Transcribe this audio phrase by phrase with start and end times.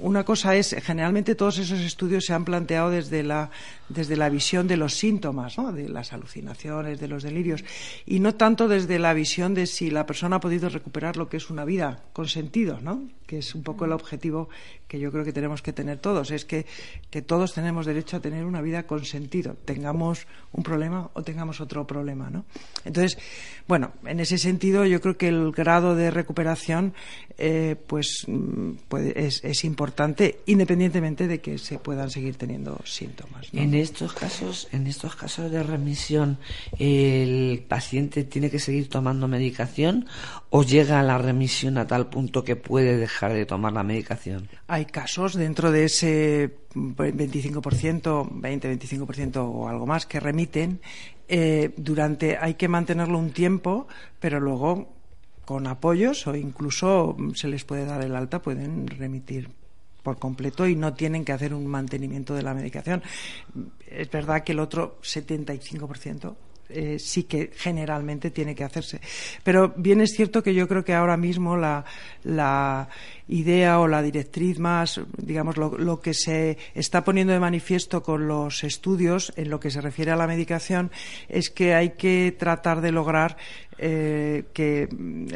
[0.00, 3.50] una cosa es, generalmente todos esos estudios se han planteado desde la,
[3.88, 5.72] desde la visión de los síntomas, ¿no?
[5.72, 7.64] de las alucinaciones, de los delirios,
[8.04, 11.36] y no tanto desde la visión de si la persona ha podido recuperar lo que
[11.36, 13.08] es una vida con sentido, ¿no?
[13.26, 14.48] que es un poco el objetivo
[14.86, 16.64] que yo creo que tenemos que tener todos, es que,
[17.10, 21.60] que todos tenemos derecho a tener una vida con sentido, tengamos un problema o tengamos
[21.60, 22.30] otro problema.
[22.30, 22.44] ¿no?
[22.84, 23.18] Entonces,
[23.66, 26.94] bueno, en ese sentido yo creo que el grado de recuperación
[27.36, 28.72] eh, pues, mm,
[29.14, 33.48] es, es importante independientemente de que se puedan seguir teniendo síntomas.
[33.52, 36.38] En estos casos, en estos casos de remisión,
[36.78, 40.06] el paciente tiene que seguir tomando medicación
[40.50, 44.48] o llega a la remisión a tal punto que puede dejar de tomar la medicación.
[44.66, 50.80] Hay casos dentro de ese 25%, 20-25% o algo más que remiten
[51.28, 53.88] eh, durante hay que mantenerlo un tiempo,
[54.20, 54.94] pero luego
[55.44, 59.48] con apoyos o incluso se les puede dar el alta, pueden remitir
[60.06, 63.02] por completo y no tienen que hacer un mantenimiento de la medicación.
[63.90, 66.36] Es verdad que el otro 75%
[66.68, 69.00] eh, sí que generalmente tiene que hacerse.
[69.42, 71.84] Pero bien es cierto que yo creo que ahora mismo la,
[72.22, 72.88] la
[73.26, 78.28] idea o la directriz más, digamos, lo, lo, que se está poniendo de manifiesto con
[78.28, 80.92] los estudios en lo que se refiere a la medicación
[81.28, 83.36] es que hay que tratar de lograr
[83.78, 84.88] eh, que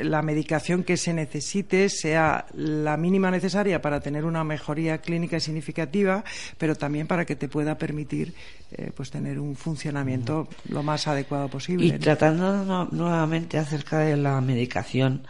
[0.03, 6.25] la medicación que se necesite sea la mínima necesaria para tener una mejoría clínica significativa,
[6.57, 8.35] pero también para que te pueda permitir
[8.73, 11.87] eh, pues tener un funcionamiento lo más adecuado posible.
[11.87, 15.27] Y tratando nuevamente acerca de la medicación,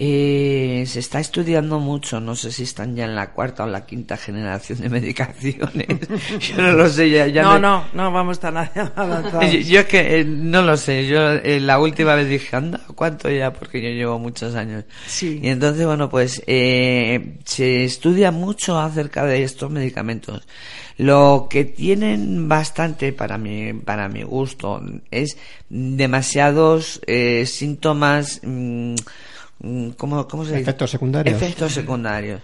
[0.00, 3.84] eh, se está estudiando mucho, no sé si están ya en la cuarta o la
[3.84, 5.86] quinta generación de medicaciones.
[6.38, 7.60] yo no lo sé, ya, ya No, me...
[7.60, 8.56] no, no vamos tan
[8.96, 9.52] avanzados.
[9.52, 12.80] yo, yo, es que eh, no lo sé, yo eh, la última vez dije, anda,
[12.94, 13.52] ¿cuánto ya?
[13.52, 14.84] Porque yo llevo muchos años.
[15.06, 15.40] Sí.
[15.42, 20.46] Y entonces, bueno, pues eh, se estudia mucho acerca de estos medicamentos.
[20.96, 24.80] Lo que tienen bastante para mi, para mi gusto
[25.10, 25.36] es
[25.68, 28.40] demasiados eh, síntomas.
[28.44, 28.94] Mmm,
[29.96, 30.62] ¿Cómo, cómo se dice?
[30.62, 31.36] Efectos secundarios.
[31.36, 32.42] Efectos secundarios.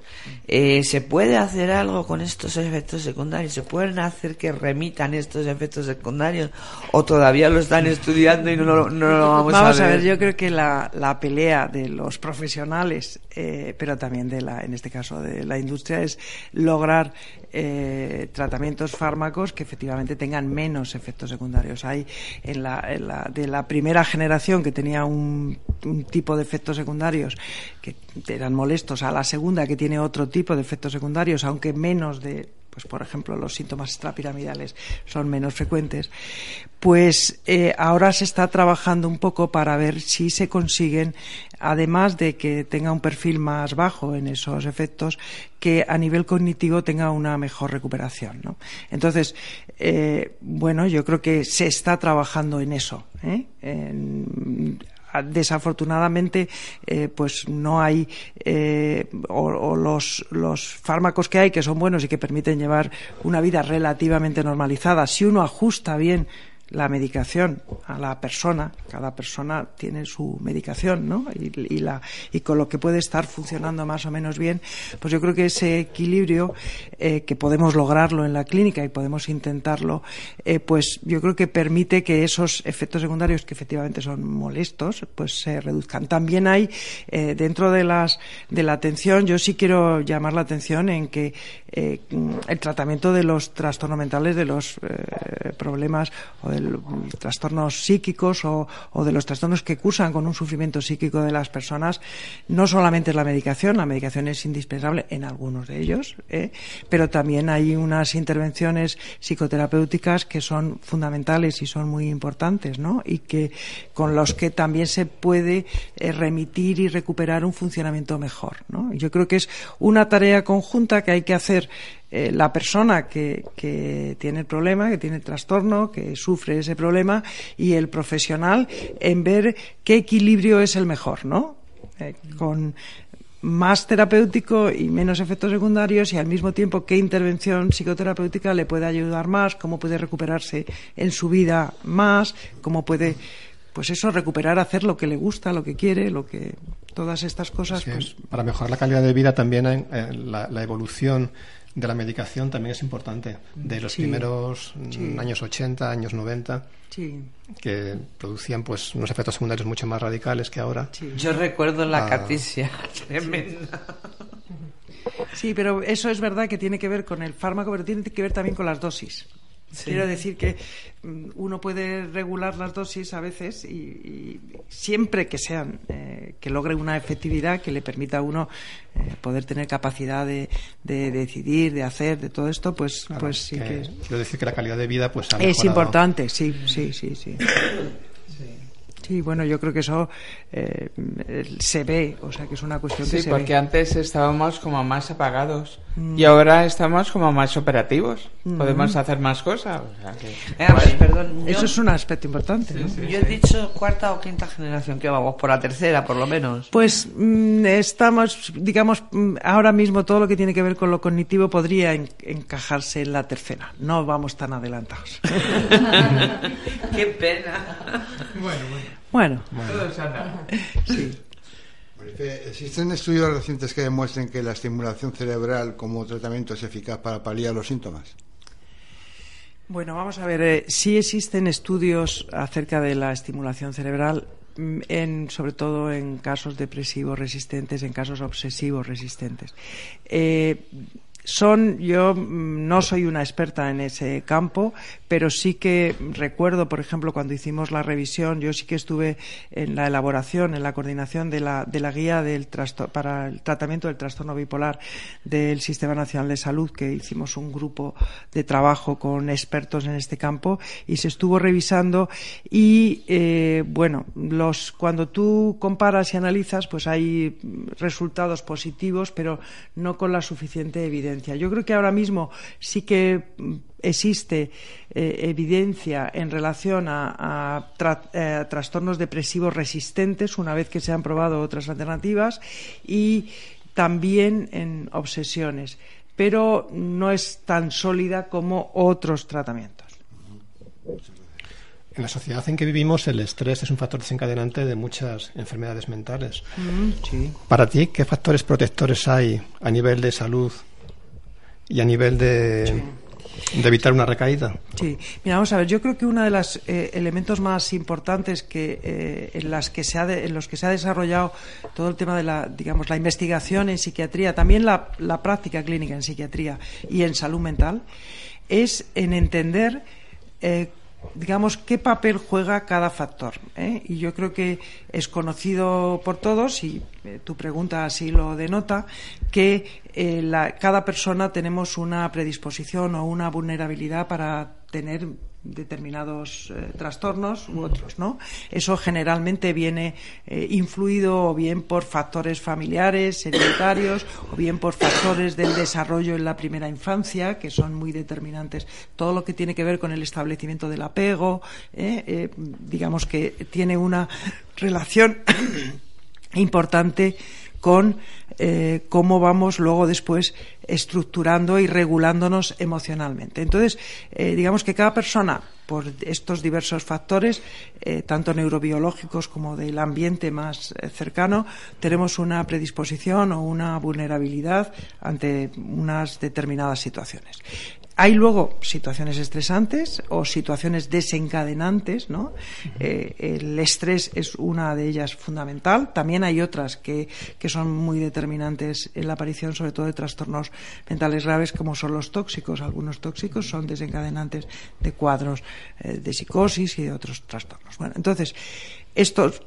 [0.48, 3.52] Eh, ¿Se puede hacer algo con estos efectos secundarios?
[3.52, 6.50] ¿Se pueden hacer que remitan estos efectos secundarios?
[6.90, 9.92] ¿O todavía lo están estudiando y no, lo, no lo vamos, vamos a ver?
[9.92, 14.42] a ver, yo creo que la, la pelea de los profesionales, eh, pero también de
[14.42, 16.18] la, en este caso de la industria, es
[16.52, 17.12] lograr
[17.52, 21.84] eh, tratamientos fármacos que efectivamente tengan menos efectos secundarios.
[21.84, 22.04] Hay
[22.42, 26.76] en la, en la, de la primera generación que tenía un, un tipo de efectos
[27.80, 27.96] que
[28.28, 32.48] eran molestos a la segunda que tiene otro tipo de efectos secundarios, aunque menos de
[32.74, 34.74] pues por ejemplo los síntomas extrapiramidales
[35.06, 36.10] son menos frecuentes,
[36.80, 41.14] pues eh, ahora se está trabajando un poco para ver si se consiguen,
[41.60, 45.18] además de que tenga un perfil más bajo en esos efectos,
[45.60, 48.40] que a nivel cognitivo tenga una mejor recuperación.
[48.42, 48.56] ¿no?
[48.90, 49.36] Entonces,
[49.78, 53.04] eh, bueno, yo creo que se está trabajando en eso.
[53.22, 53.46] ¿eh?
[55.22, 56.48] Desafortunadamente
[56.86, 58.08] eh, pues no hay
[58.44, 62.90] eh, o, o los, los, fármacos que hay que son buenos y que permiten llevar
[63.22, 65.06] una vida relativamente normalizada.
[65.06, 66.26] Si uno ajusta bien
[66.70, 71.26] la medicación a la persona, cada persona tiene su medicación, ¿no?
[71.34, 72.00] Y, y, la,
[72.32, 74.60] y con lo que puede estar funcionando más o menos bien,
[74.98, 76.54] pues yo creo que ese equilibrio
[76.98, 80.02] eh, que podemos lograrlo en la clínica y podemos intentarlo,
[80.44, 85.40] eh, pues yo creo que permite que esos efectos secundarios que efectivamente son molestos, pues
[85.40, 86.06] se reduzcan.
[86.06, 86.70] También hay
[87.08, 88.18] eh, dentro de las
[88.48, 91.34] de la atención, yo sí quiero llamar la atención en que
[91.76, 94.76] el tratamiento de los trastornos mentales, de los
[95.58, 96.82] problemas o de los
[97.18, 101.48] trastornos psíquicos o, o, de los trastornos que cursan con un sufrimiento psíquico de las
[101.48, 102.00] personas,
[102.48, 106.50] no solamente es la medicación, la medicación es indispensable en algunos de ellos, ¿eh?
[106.88, 113.02] pero también hay unas intervenciones psicoterapéuticas que son fundamentales y son muy importantes, ¿no?
[113.04, 113.52] Y que
[113.92, 118.92] con los que también se puede eh, remitir y recuperar un funcionamiento mejor, ¿no?
[118.92, 121.68] Yo creo que es una tarea conjunta que hay que hacer
[122.16, 126.76] eh, la persona que, que, tiene el problema, que tiene el trastorno, que sufre ese
[126.76, 127.24] problema,
[127.56, 128.68] y el profesional
[129.00, 131.56] en ver qué equilibrio es el mejor, ¿no?
[131.98, 132.72] Eh, con
[133.40, 138.86] más terapéutico y menos efectos secundarios y al mismo tiempo qué intervención psicoterapéutica le puede
[138.86, 143.16] ayudar más, cómo puede recuperarse en su vida más, cómo puede
[143.72, 146.54] pues eso recuperar hacer lo que le gusta, lo que quiere, lo que
[146.94, 150.62] todas estas cosas sí, pues para mejorar la calidad de vida también eh, la, la
[150.62, 151.32] evolución
[151.74, 153.36] de la medicación también es importante.
[153.54, 154.98] De los Sí, primeros sí.
[154.98, 157.18] mm, años 80, años 90, sí,
[157.60, 160.88] que producían pues unos efectos secundarios mucho más radicales que ahora.
[160.92, 161.12] sí.
[161.16, 162.10] Yo recuerdo la Ah.
[162.10, 162.70] catisia
[163.08, 163.82] tremenda.
[165.34, 168.22] Sí, pero eso es verdad que tiene que ver con el fármaco, pero tiene que
[168.22, 169.26] ver también con las dosis.
[169.74, 169.90] Sí.
[169.90, 170.56] Quiero decir que
[171.02, 176.50] mm, uno puede regular las dosis a veces y, y siempre que sean eh, que
[176.50, 178.48] logre una efectividad que le permita a uno
[178.94, 180.48] eh, poder tener capacidad de,
[180.82, 184.46] de decidir, de hacer, de todo esto, pues, Claro, pues sí que, Quiero decir que
[184.46, 187.36] la calidad de vida pues ha es importante, sí, sí, sí, sí.
[188.28, 188.44] Sí,
[189.20, 190.08] bueno, yo creo que eso
[190.52, 190.88] eh,
[191.58, 193.58] se ve, o sea que es una cuestión que Sí, se porque ve.
[193.58, 195.80] antes estábamos como más apagados
[196.16, 198.28] y ahora estamos como más operativos.
[198.58, 199.80] Podemos hacer más cosas.
[199.80, 202.74] o sea que- Eh, ver, perdón, yo, Eso es un aspecto importante.
[202.74, 202.86] ¿no?
[203.08, 206.68] yo he dicho cuarta o quinta generación, que vamos por la tercera, por lo menos.
[206.70, 211.00] Pues mm, estamos, digamos, mm, ahora mismo todo lo que tiene que ver con lo
[211.00, 213.72] cognitivo podría en- encajarse en la tercera.
[213.78, 215.20] No vamos tan adelantados.
[216.94, 218.04] Qué pena.
[218.40, 218.58] bueno,
[221.98, 227.22] Marife, ¿Existen estudios recientes que demuestren que la estimulación cerebral como tratamiento es eficaz para
[227.22, 228.16] paliar los síntomas?
[229.68, 230.42] bueno, vamos a ver.
[230.42, 236.56] eh, sí existen estudios acerca de la estimulación cerebral, mm, en, sobre todo en casos
[236.56, 239.54] depresivos resistentes, en casos obsesivos resistentes.
[240.06, 240.66] Eh,
[241.24, 244.74] son, yo mm, no soy una experta en ese campo,
[245.08, 249.16] pero sí que recuerdo, por ejemplo, cuando hicimos la revisión, yo sí que estuve
[249.50, 252.46] en la elaboración, en la coordinación de la, de la guía del
[252.92, 254.78] para el tratamiento del trastorno bipolar
[255.24, 257.94] del Sistema Nacional de Salud, que hicimos un grupo
[258.32, 262.08] de trabajo con expertos en este campo y se estuvo revisando
[262.50, 267.38] y, eh, bueno, los, cuando tú comparas y analizas, pues hay
[267.78, 269.40] resultados positivos, pero
[269.74, 271.13] no con la suficiente evidencia.
[271.22, 274.50] Yo creo que ahora mismo sí que mm, existe
[274.94, 277.14] eh, evidencia en relación a,
[277.56, 282.40] a tra- eh, trastornos depresivos resistentes una vez que se han probado otras alternativas
[282.86, 283.28] y
[283.74, 285.78] también en obsesiones,
[286.16, 289.88] pero no es tan sólida como otros tratamientos.
[291.96, 295.88] En la sociedad en que vivimos el estrés es un factor desencadenante de muchas enfermedades
[295.88, 296.42] mentales.
[297.08, 297.30] Sí.
[297.46, 300.50] Para ti, ¿qué factores protectores hay a nivel de salud
[301.68, 302.82] y a nivel de,
[303.54, 304.54] de evitar una recaída?
[304.78, 305.66] Sí, mira, vamos a ver.
[305.66, 309.84] Yo creo que uno de los eh, elementos más importantes que eh, en las que
[309.84, 311.32] se ha de- en los que se ha desarrollado
[311.74, 315.94] todo el tema de la, digamos, la investigación en psiquiatría, también la, la práctica clínica
[315.94, 316.58] en psiquiatría
[316.90, 317.82] y en salud mental,
[318.48, 319.82] es en entender
[320.42, 320.68] eh,
[321.14, 323.34] digamos, qué papel juega cada factor.
[323.56, 323.82] ¿eh?
[323.84, 324.58] Y yo creo que
[324.90, 328.86] es conocido por todos, y eh, tu pregunta así lo denota,
[329.30, 335.06] que eh, cada persona tenemos una predisposición o una vulnerabilidad para tener
[335.44, 338.18] determinados eh, trastornos u otros, ¿no?
[338.50, 339.94] Eso generalmente viene
[340.26, 346.24] eh, influido o bien por factores familiares, hereditarios, o bien por factores del desarrollo en
[346.24, 348.66] la primera infancia, que son muy determinantes.
[348.96, 351.42] Todo lo que tiene que ver con el establecimiento del apego,
[351.74, 352.30] ¿eh?
[352.36, 354.08] Digamos que tiene una
[354.56, 355.18] relación
[356.34, 357.16] importante
[357.60, 357.98] con
[358.88, 360.34] cómo vamos luego después
[360.68, 363.42] estructurando y regulándonos emocionalmente.
[363.42, 363.78] Entonces,
[364.10, 367.42] eh, digamos que cada persona, por estos diversos factores,
[367.80, 371.46] eh, tanto neurobiológicos como del ambiente más eh, cercano,
[371.80, 377.38] tenemos una predisposición o una vulnerabilidad ante unas determinadas situaciones.
[377.96, 382.32] Hay luego situaciones estresantes o situaciones desencadenantes, ¿no?
[382.80, 385.92] Eh, el estrés es una de ellas fundamental.
[385.92, 387.08] También hay otras que,
[387.38, 390.50] que, son muy determinantes en la aparición, sobre todo de trastornos
[390.88, 392.62] mentales graves, como son los tóxicos.
[392.62, 394.48] Algunos tóxicos son desencadenantes
[394.80, 395.42] de cuadros
[395.78, 397.78] eh, de psicosis y de otros trastornos.
[397.78, 398.34] Bueno, entonces,
[398.94, 399.40] estos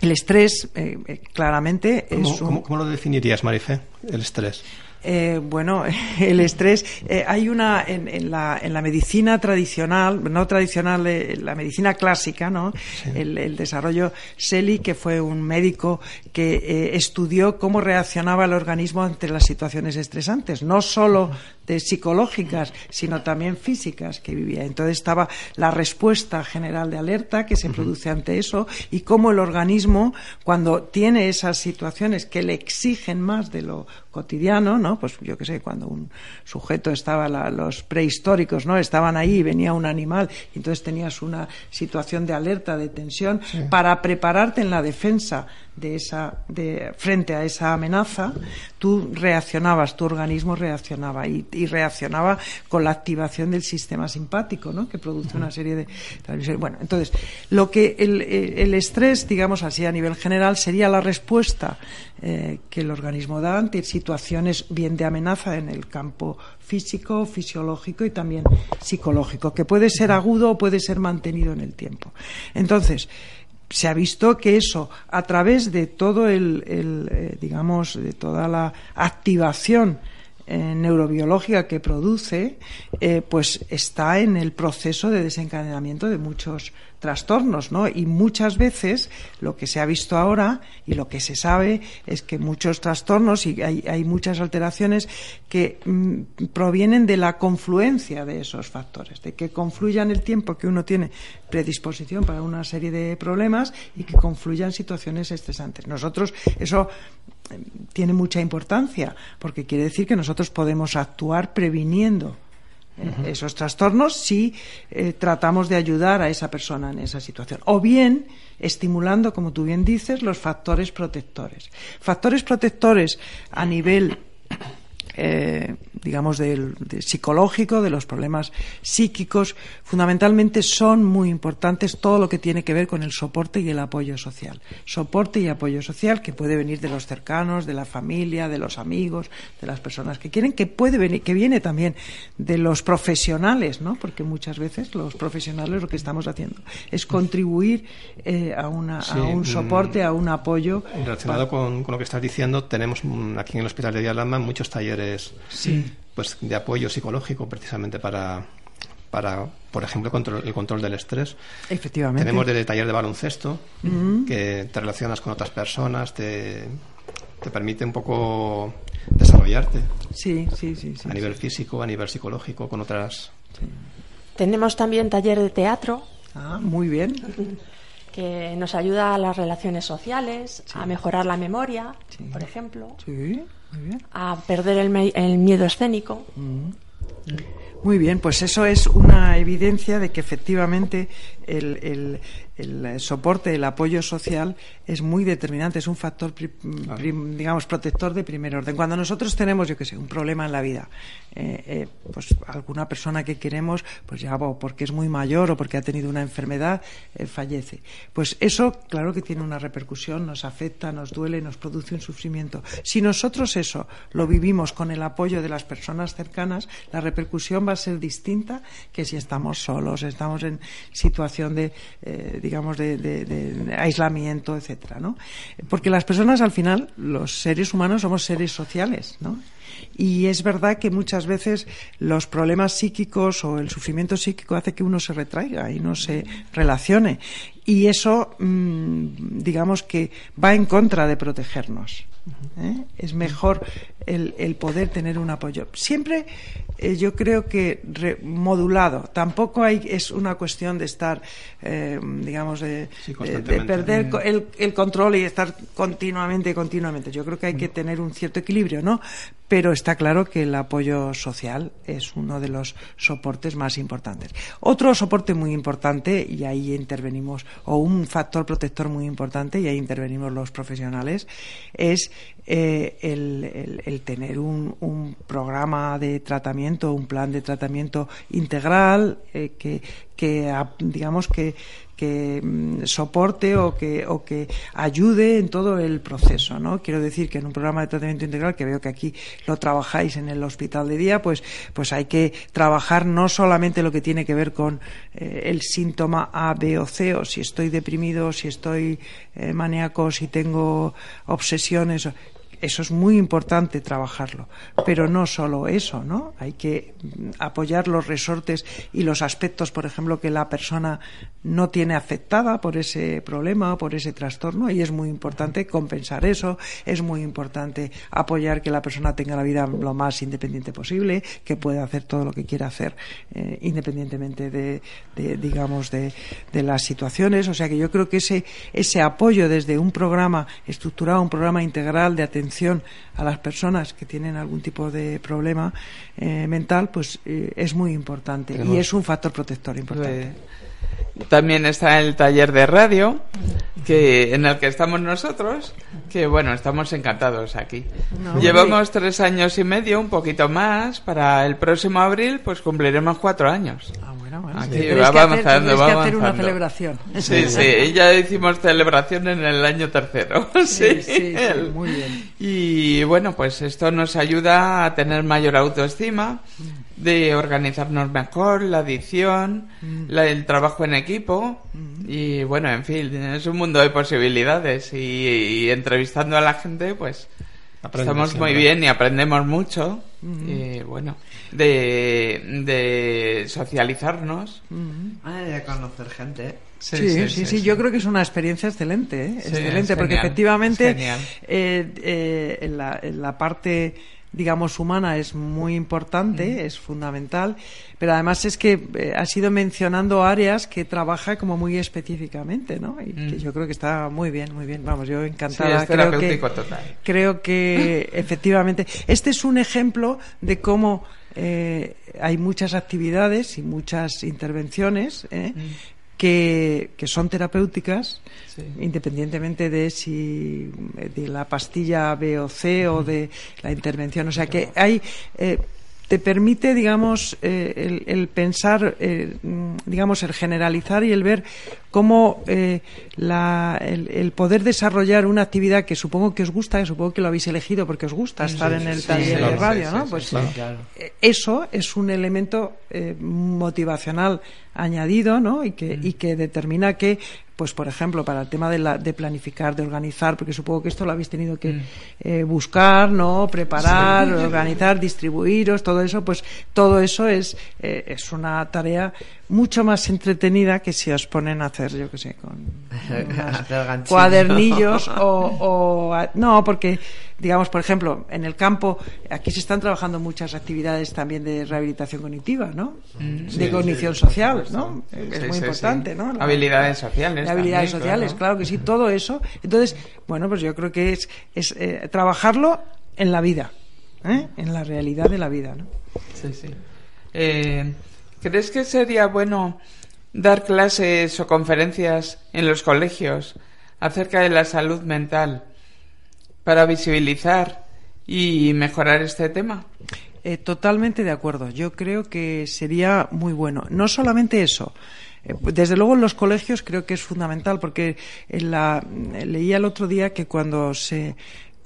[0.00, 2.40] el estrés, eh, eh claramente, ¿Cómo, es.
[2.40, 2.46] Un...
[2.46, 3.80] ¿cómo, ¿Cómo, lo definirías, Marife?
[4.08, 4.62] El estrés.
[5.04, 5.84] Eh, bueno,
[6.20, 11.36] el estrés, eh, hay una en, en, la, en, la, medicina tradicional, no tradicional, eh,
[11.36, 12.72] la medicina clásica, ¿no?
[12.72, 13.10] Sí.
[13.14, 16.00] El, el, desarrollo Selly, que fue un médico
[16.32, 21.30] que eh, estudió cómo reaccionaba el organismo ante las situaciones estresantes, no solo
[21.66, 24.64] de psicológicas, sino también físicas que vivía.
[24.64, 27.74] Entonces estaba la respuesta general de alerta que se uh -huh.
[27.74, 30.14] produce ante eso y cómo el organismo,
[30.44, 34.98] cuando tiene esas situaciones que le exigen más de lo cotidiano, ¿no?
[34.98, 36.10] Pues yo qué sé, cuando un
[36.44, 38.76] sujeto estaba, la, los prehistóricos, ¿no?
[38.76, 43.40] Estaban ahí y venía un animal y entonces tenías una situación de alerta, de tensión,
[43.44, 43.60] sí.
[43.70, 45.46] para prepararte en la defensa
[45.76, 48.32] de esa, de, frente a esa amenaza,
[48.78, 52.38] tú reaccionabas, tu organismo reaccionaba y, y reaccionaba
[52.68, 54.88] con la activación del sistema simpático, ¿no?
[54.88, 55.86] Que produce una serie de.
[56.56, 57.12] Bueno, entonces,
[57.50, 61.78] lo que el, el estrés, digamos así a nivel general, sería la respuesta
[62.20, 68.04] eh, que el organismo da ante situaciones bien de amenaza en el campo físico, fisiológico
[68.04, 68.42] y también
[68.82, 72.12] psicológico, que puede ser agudo o puede ser mantenido en el tiempo.
[72.54, 73.08] Entonces,
[73.70, 78.72] se ha visto que eso, a través de todo el, eh, digamos, de toda la
[78.96, 80.00] activación
[80.48, 82.58] eh, neurobiológica que produce,
[83.28, 87.88] pues está en el proceso de desencadenamiento de muchos trastornos, ¿no?
[87.88, 92.22] Y muchas veces lo que se ha visto ahora y lo que se sabe es
[92.22, 95.08] que muchos trastornos y hay, hay muchas alteraciones
[95.48, 100.66] que mm, provienen de la confluencia de esos factores, de que confluyan el tiempo que
[100.66, 101.10] uno tiene
[101.50, 105.86] predisposición para una serie de problemas y que confluyan situaciones estresantes.
[105.86, 106.88] Nosotros eso
[107.92, 112.36] tiene mucha importancia porque quiere decir que nosotros podemos actuar previniendo
[112.98, 113.26] -huh.
[113.26, 114.54] esos trastornos si
[114.90, 117.60] eh, tratamos de ayudar a esa persona en esa situación.
[117.64, 118.26] O bien
[118.58, 121.70] estimulando, como tú bien dices, los factores protectores.
[122.00, 123.18] Factores protectores
[123.50, 124.18] a nivel
[125.16, 125.74] eh,
[126.08, 128.50] digamos, del, de psicológico, de los problemas
[128.80, 133.68] psíquicos, fundamentalmente son muy importantes todo lo que tiene que ver con el soporte y
[133.68, 134.58] el apoyo social.
[134.86, 138.78] Soporte y apoyo social que puede venir de los cercanos, de la familia, de los
[138.78, 139.30] amigos,
[139.60, 141.94] de las personas que quieren, que puede venir, que viene también
[142.38, 143.96] de los profesionales, ¿no?
[143.96, 146.56] Porque muchas veces los profesionales lo que estamos haciendo
[146.90, 147.84] es contribuir
[148.24, 150.82] eh, a, una, sí, a, un soporte, a un apoyo.
[151.04, 151.64] Relacionado para...
[151.64, 153.02] con, con, lo que estás diciendo, tenemos
[153.36, 155.34] aquí en el Hospital de Dialama muchos talleres.
[155.50, 155.84] Sí
[156.18, 158.44] pues de apoyo psicológico precisamente para
[159.08, 161.36] para, por ejemplo, control, el control del estrés.
[161.70, 162.24] Efectivamente.
[162.24, 164.26] Tenemos desde taller de baloncesto, uh -huh.
[164.26, 166.64] que te relacionas con otras personas, te,
[167.40, 168.74] te permite un poco
[169.08, 169.78] desarrollarte.
[170.12, 170.96] Sí, sí, sí.
[170.96, 171.42] sí a nivel sí.
[171.42, 173.30] físico, a nivel psicológico, con otras.
[173.56, 173.66] Sí.
[174.34, 176.02] Tenemos también taller de teatro.
[176.34, 177.14] Ah, muy bien.
[178.12, 180.72] Que nos ayuda a las relaciones sociales, sí.
[180.74, 181.94] a mejorar la memoria,
[182.32, 182.96] por ejemplo.
[183.04, 183.44] Sí
[184.12, 186.24] a perder el, el miedo escénico.
[186.36, 186.70] Mm.
[187.84, 191.08] Muy bien, pues eso es una evidencia de que efectivamente
[191.46, 192.20] el, el,
[192.58, 198.14] el soporte, el apoyo social es muy determinante, es un factor, pri, pri, digamos, protector
[198.14, 198.74] de primer orden.
[198.74, 200.88] Cuando nosotros tenemos, yo qué sé, un problema en la vida,
[201.34, 205.56] eh, eh, pues alguna persona que queremos, pues ya o porque es muy mayor o
[205.56, 206.82] porque ha tenido una enfermedad,
[207.14, 207.80] eh, fallece.
[208.12, 212.62] Pues eso, claro que tiene una repercusión, nos afecta, nos duele, nos produce un sufrimiento.
[212.82, 217.72] Si nosotros eso lo vivimos con el apoyo de las personas cercanas, la repercusión va
[217.72, 220.60] a ser distinta que si estamos solos, estamos en
[220.92, 221.72] situación de,
[222.48, 225.18] digamos, de, aislamiento, etcétera, ¿no?
[225.68, 229.38] Porque las personas, al final, los seres humanos somos seres sociales, ¿no?
[229.94, 231.66] Y es verdad que muchas veces
[231.98, 236.24] los problemas psíquicos o el sufrimiento psíquico hace que uno se retraiga y no se
[236.54, 237.20] relacione.
[237.66, 240.10] Y eso, mmm, digamos que
[240.42, 242.06] va en contra de protegernos.
[242.58, 242.84] ¿Eh?
[242.96, 243.64] Es mejor
[244.06, 245.68] el, el, poder tener un apoyo.
[245.74, 246.26] Siempre
[246.78, 249.10] eh, yo creo que re, modulado.
[249.12, 251.20] Tampoco hay, es una cuestión de estar,
[251.60, 257.10] eh, digamos, de, sí, de, de perder el, el, control y estar continuamente, continuamente.
[257.10, 259.00] Yo creo que hay que tener un cierto equilibrio, ¿no?
[259.48, 264.34] pero está claro que el apoyo social es uno de los soportes más importantes.
[264.60, 269.78] Otro soporte muy importante, y ahí intervenimos, o un factor protector muy importante, y ahí
[269.78, 271.26] intervenimos los profesionales,
[271.72, 272.10] es
[272.46, 279.82] eh, el, tener un, programa de tratamiento, un plan de tratamiento integral eh, que,
[280.16, 281.54] que, digamos, que,
[281.98, 286.80] que mm, soporte o que, o que ayude en todo el proceso, ¿no?
[286.80, 289.12] Quiero decir que en un programa de tratamiento integral, que veo que aquí
[289.48, 291.42] lo trabajáis en el hospital de día, pues,
[291.74, 294.78] pues hay que trabajar no solamente lo que tiene que ver con
[295.12, 299.00] eh, el síntoma A, B o C, o si estoy deprimido, si estoy
[299.34, 300.94] eh, maníaco, si tengo
[301.26, 302.08] obsesiones,
[302.60, 304.48] eso es muy importante trabajarlo.
[304.84, 306.34] Pero no solo eso, ¿no?
[306.38, 306.94] Hay que
[307.38, 311.00] apoyar los resortes y los aspectos, por ejemplo, que la persona
[311.44, 316.58] no tiene afectada por ese problema por ese trastorno y es muy importante compensar eso,
[316.84, 321.56] es muy importante apoyar que la persona tenga la vida lo más independiente posible, que
[321.56, 322.94] pueda hacer todo lo que quiera hacer
[323.34, 324.82] eh, independientemente de,
[325.14, 326.12] digamos, de,
[326.52, 327.48] de, las situaciones.
[327.48, 331.62] O sea que yo creo que ese, ese apoyo desde un programa estructurado, un programa
[331.62, 332.47] integral de atención
[333.16, 335.72] a las personas que tienen algún tipo de problema
[336.16, 340.32] eh, mental, pues eh, es muy importante y es un factor protector importante.
[341.28, 343.20] También está el taller de radio,
[343.84, 345.74] que en el que estamos nosotros,
[346.10, 347.84] que bueno, estamos encantados aquí.
[348.40, 351.00] Llevamos tres años y medio, un poquito más.
[351.00, 353.92] Para el próximo abril, pues cumpliremos cuatro años.
[354.02, 354.76] Ah, bueno, bueno.
[354.76, 356.98] Aquí va avanzando, que hacer una celebración.
[357.18, 360.48] Sí, sí, ya hicimos celebración en el año tercero.
[360.66, 362.30] Sí, sí, sí, muy bien.
[362.38, 366.40] Y bueno, pues esto nos ayuda a tener mayor autoestima
[366.96, 370.18] de organizarnos mejor, la edición, mm.
[370.18, 372.04] el trabajo en equipo mm.
[372.08, 377.28] y bueno, en fin, es un mundo de posibilidades y, entrevistando a la gente pues
[377.82, 381.16] estamos muy bien y aprendemos mucho y bueno,
[381.52, 384.62] de, de socializarnos.
[384.70, 386.58] de conocer gente.
[386.80, 389.34] Sí sí, sí, yo creo que es una experiencia excelente, ¿eh?
[389.38, 390.96] excelente, porque efectivamente
[391.42, 393.94] eh, eh, en, la, en la parte
[394.32, 397.56] digamos, humana es muy importante, es fundamental,
[397.98, 402.98] pero además es que eh, ha sido mencionando áreas que trabaja como muy específicamente, ¿no?
[403.04, 404.84] Y que yo creo que está muy bien, muy bien.
[404.84, 405.86] Vamos, yo encantada.
[405.86, 406.40] creo que,
[407.02, 414.24] Creo que efectivamente este es un ejemplo de cómo eh, hay muchas actividades y muchas
[414.24, 415.52] intervenciones ¿eh?
[416.18, 418.20] Que, que son terapéuticas,
[418.80, 420.68] independientemente de si
[421.14, 423.30] de la pastilla B o C o de
[423.62, 424.26] la intervención.
[424.28, 425.00] O sea que hay
[425.38, 425.56] eh,
[426.08, 429.36] te permite, digamos, eh, el, pensar, eh,
[429.84, 431.44] digamos, el generalizar y el ver
[431.90, 432.80] cómo eh,
[433.18, 437.46] el, poder desarrollar una actividad que supongo que os gusta, que supongo que lo habéis
[437.46, 440.06] elegido porque os gusta estar en el taller de radio, ¿no?
[440.06, 440.34] Pues
[441.20, 442.72] eso es un elemento
[443.20, 444.40] motivacional
[444.78, 445.64] añadido, ¿no?
[445.64, 447.18] Y que, y que determina que
[447.58, 450.90] pues por ejemplo para el tema de, la, de planificar, de organizar, porque supongo que
[450.90, 451.82] esto lo habéis tenido que mm.
[452.20, 458.64] eh, buscar, no, preparar, organizar, distribuiros, todo eso, pues todo eso es eh, es una
[458.70, 459.12] tarea
[459.48, 462.64] mucho más entretenida que si os ponen a hacer, yo qué sé, con
[464.08, 467.00] cuadernillos o, o, no, porque
[467.38, 468.98] digamos, por ejemplo, en el campo
[469.30, 472.98] aquí se están trabajando muchas actividades también de rehabilitación cognitiva, ¿no?
[473.18, 473.46] Mm.
[473.46, 475.04] de cognición social, ¿no?
[475.12, 476.32] es muy importante, ¿no?
[476.40, 477.48] habilidades sociales.
[477.48, 478.58] habilidades sociales, claro.
[478.58, 479.40] que sí, todo eso.
[479.62, 482.80] Entonces, bueno, pues yo creo que es, es eh, trabajarlo
[483.16, 483.72] en la vida,
[484.24, 484.48] ¿eh?
[484.56, 485.86] en la realidad de la vida, ¿no?
[486.34, 486.68] Sí, sí.
[487.34, 487.92] Eh,
[488.40, 489.80] ¿Crees que sería bueno
[490.32, 493.56] dar clases o conferencias en los colegios
[494.00, 495.64] acerca de la salud mental
[496.64, 497.86] para visibilizar
[498.26, 499.86] y mejorar este tema?
[500.48, 501.68] Eh, totalmente de acuerdo.
[501.68, 503.84] Yo creo que sería muy bueno.
[503.90, 504.94] No solamente eso.
[505.44, 508.16] Eh, desde luego en los colegios creo que es fundamental porque
[508.48, 509.04] en la,
[509.44, 511.36] leía el otro día que cuando se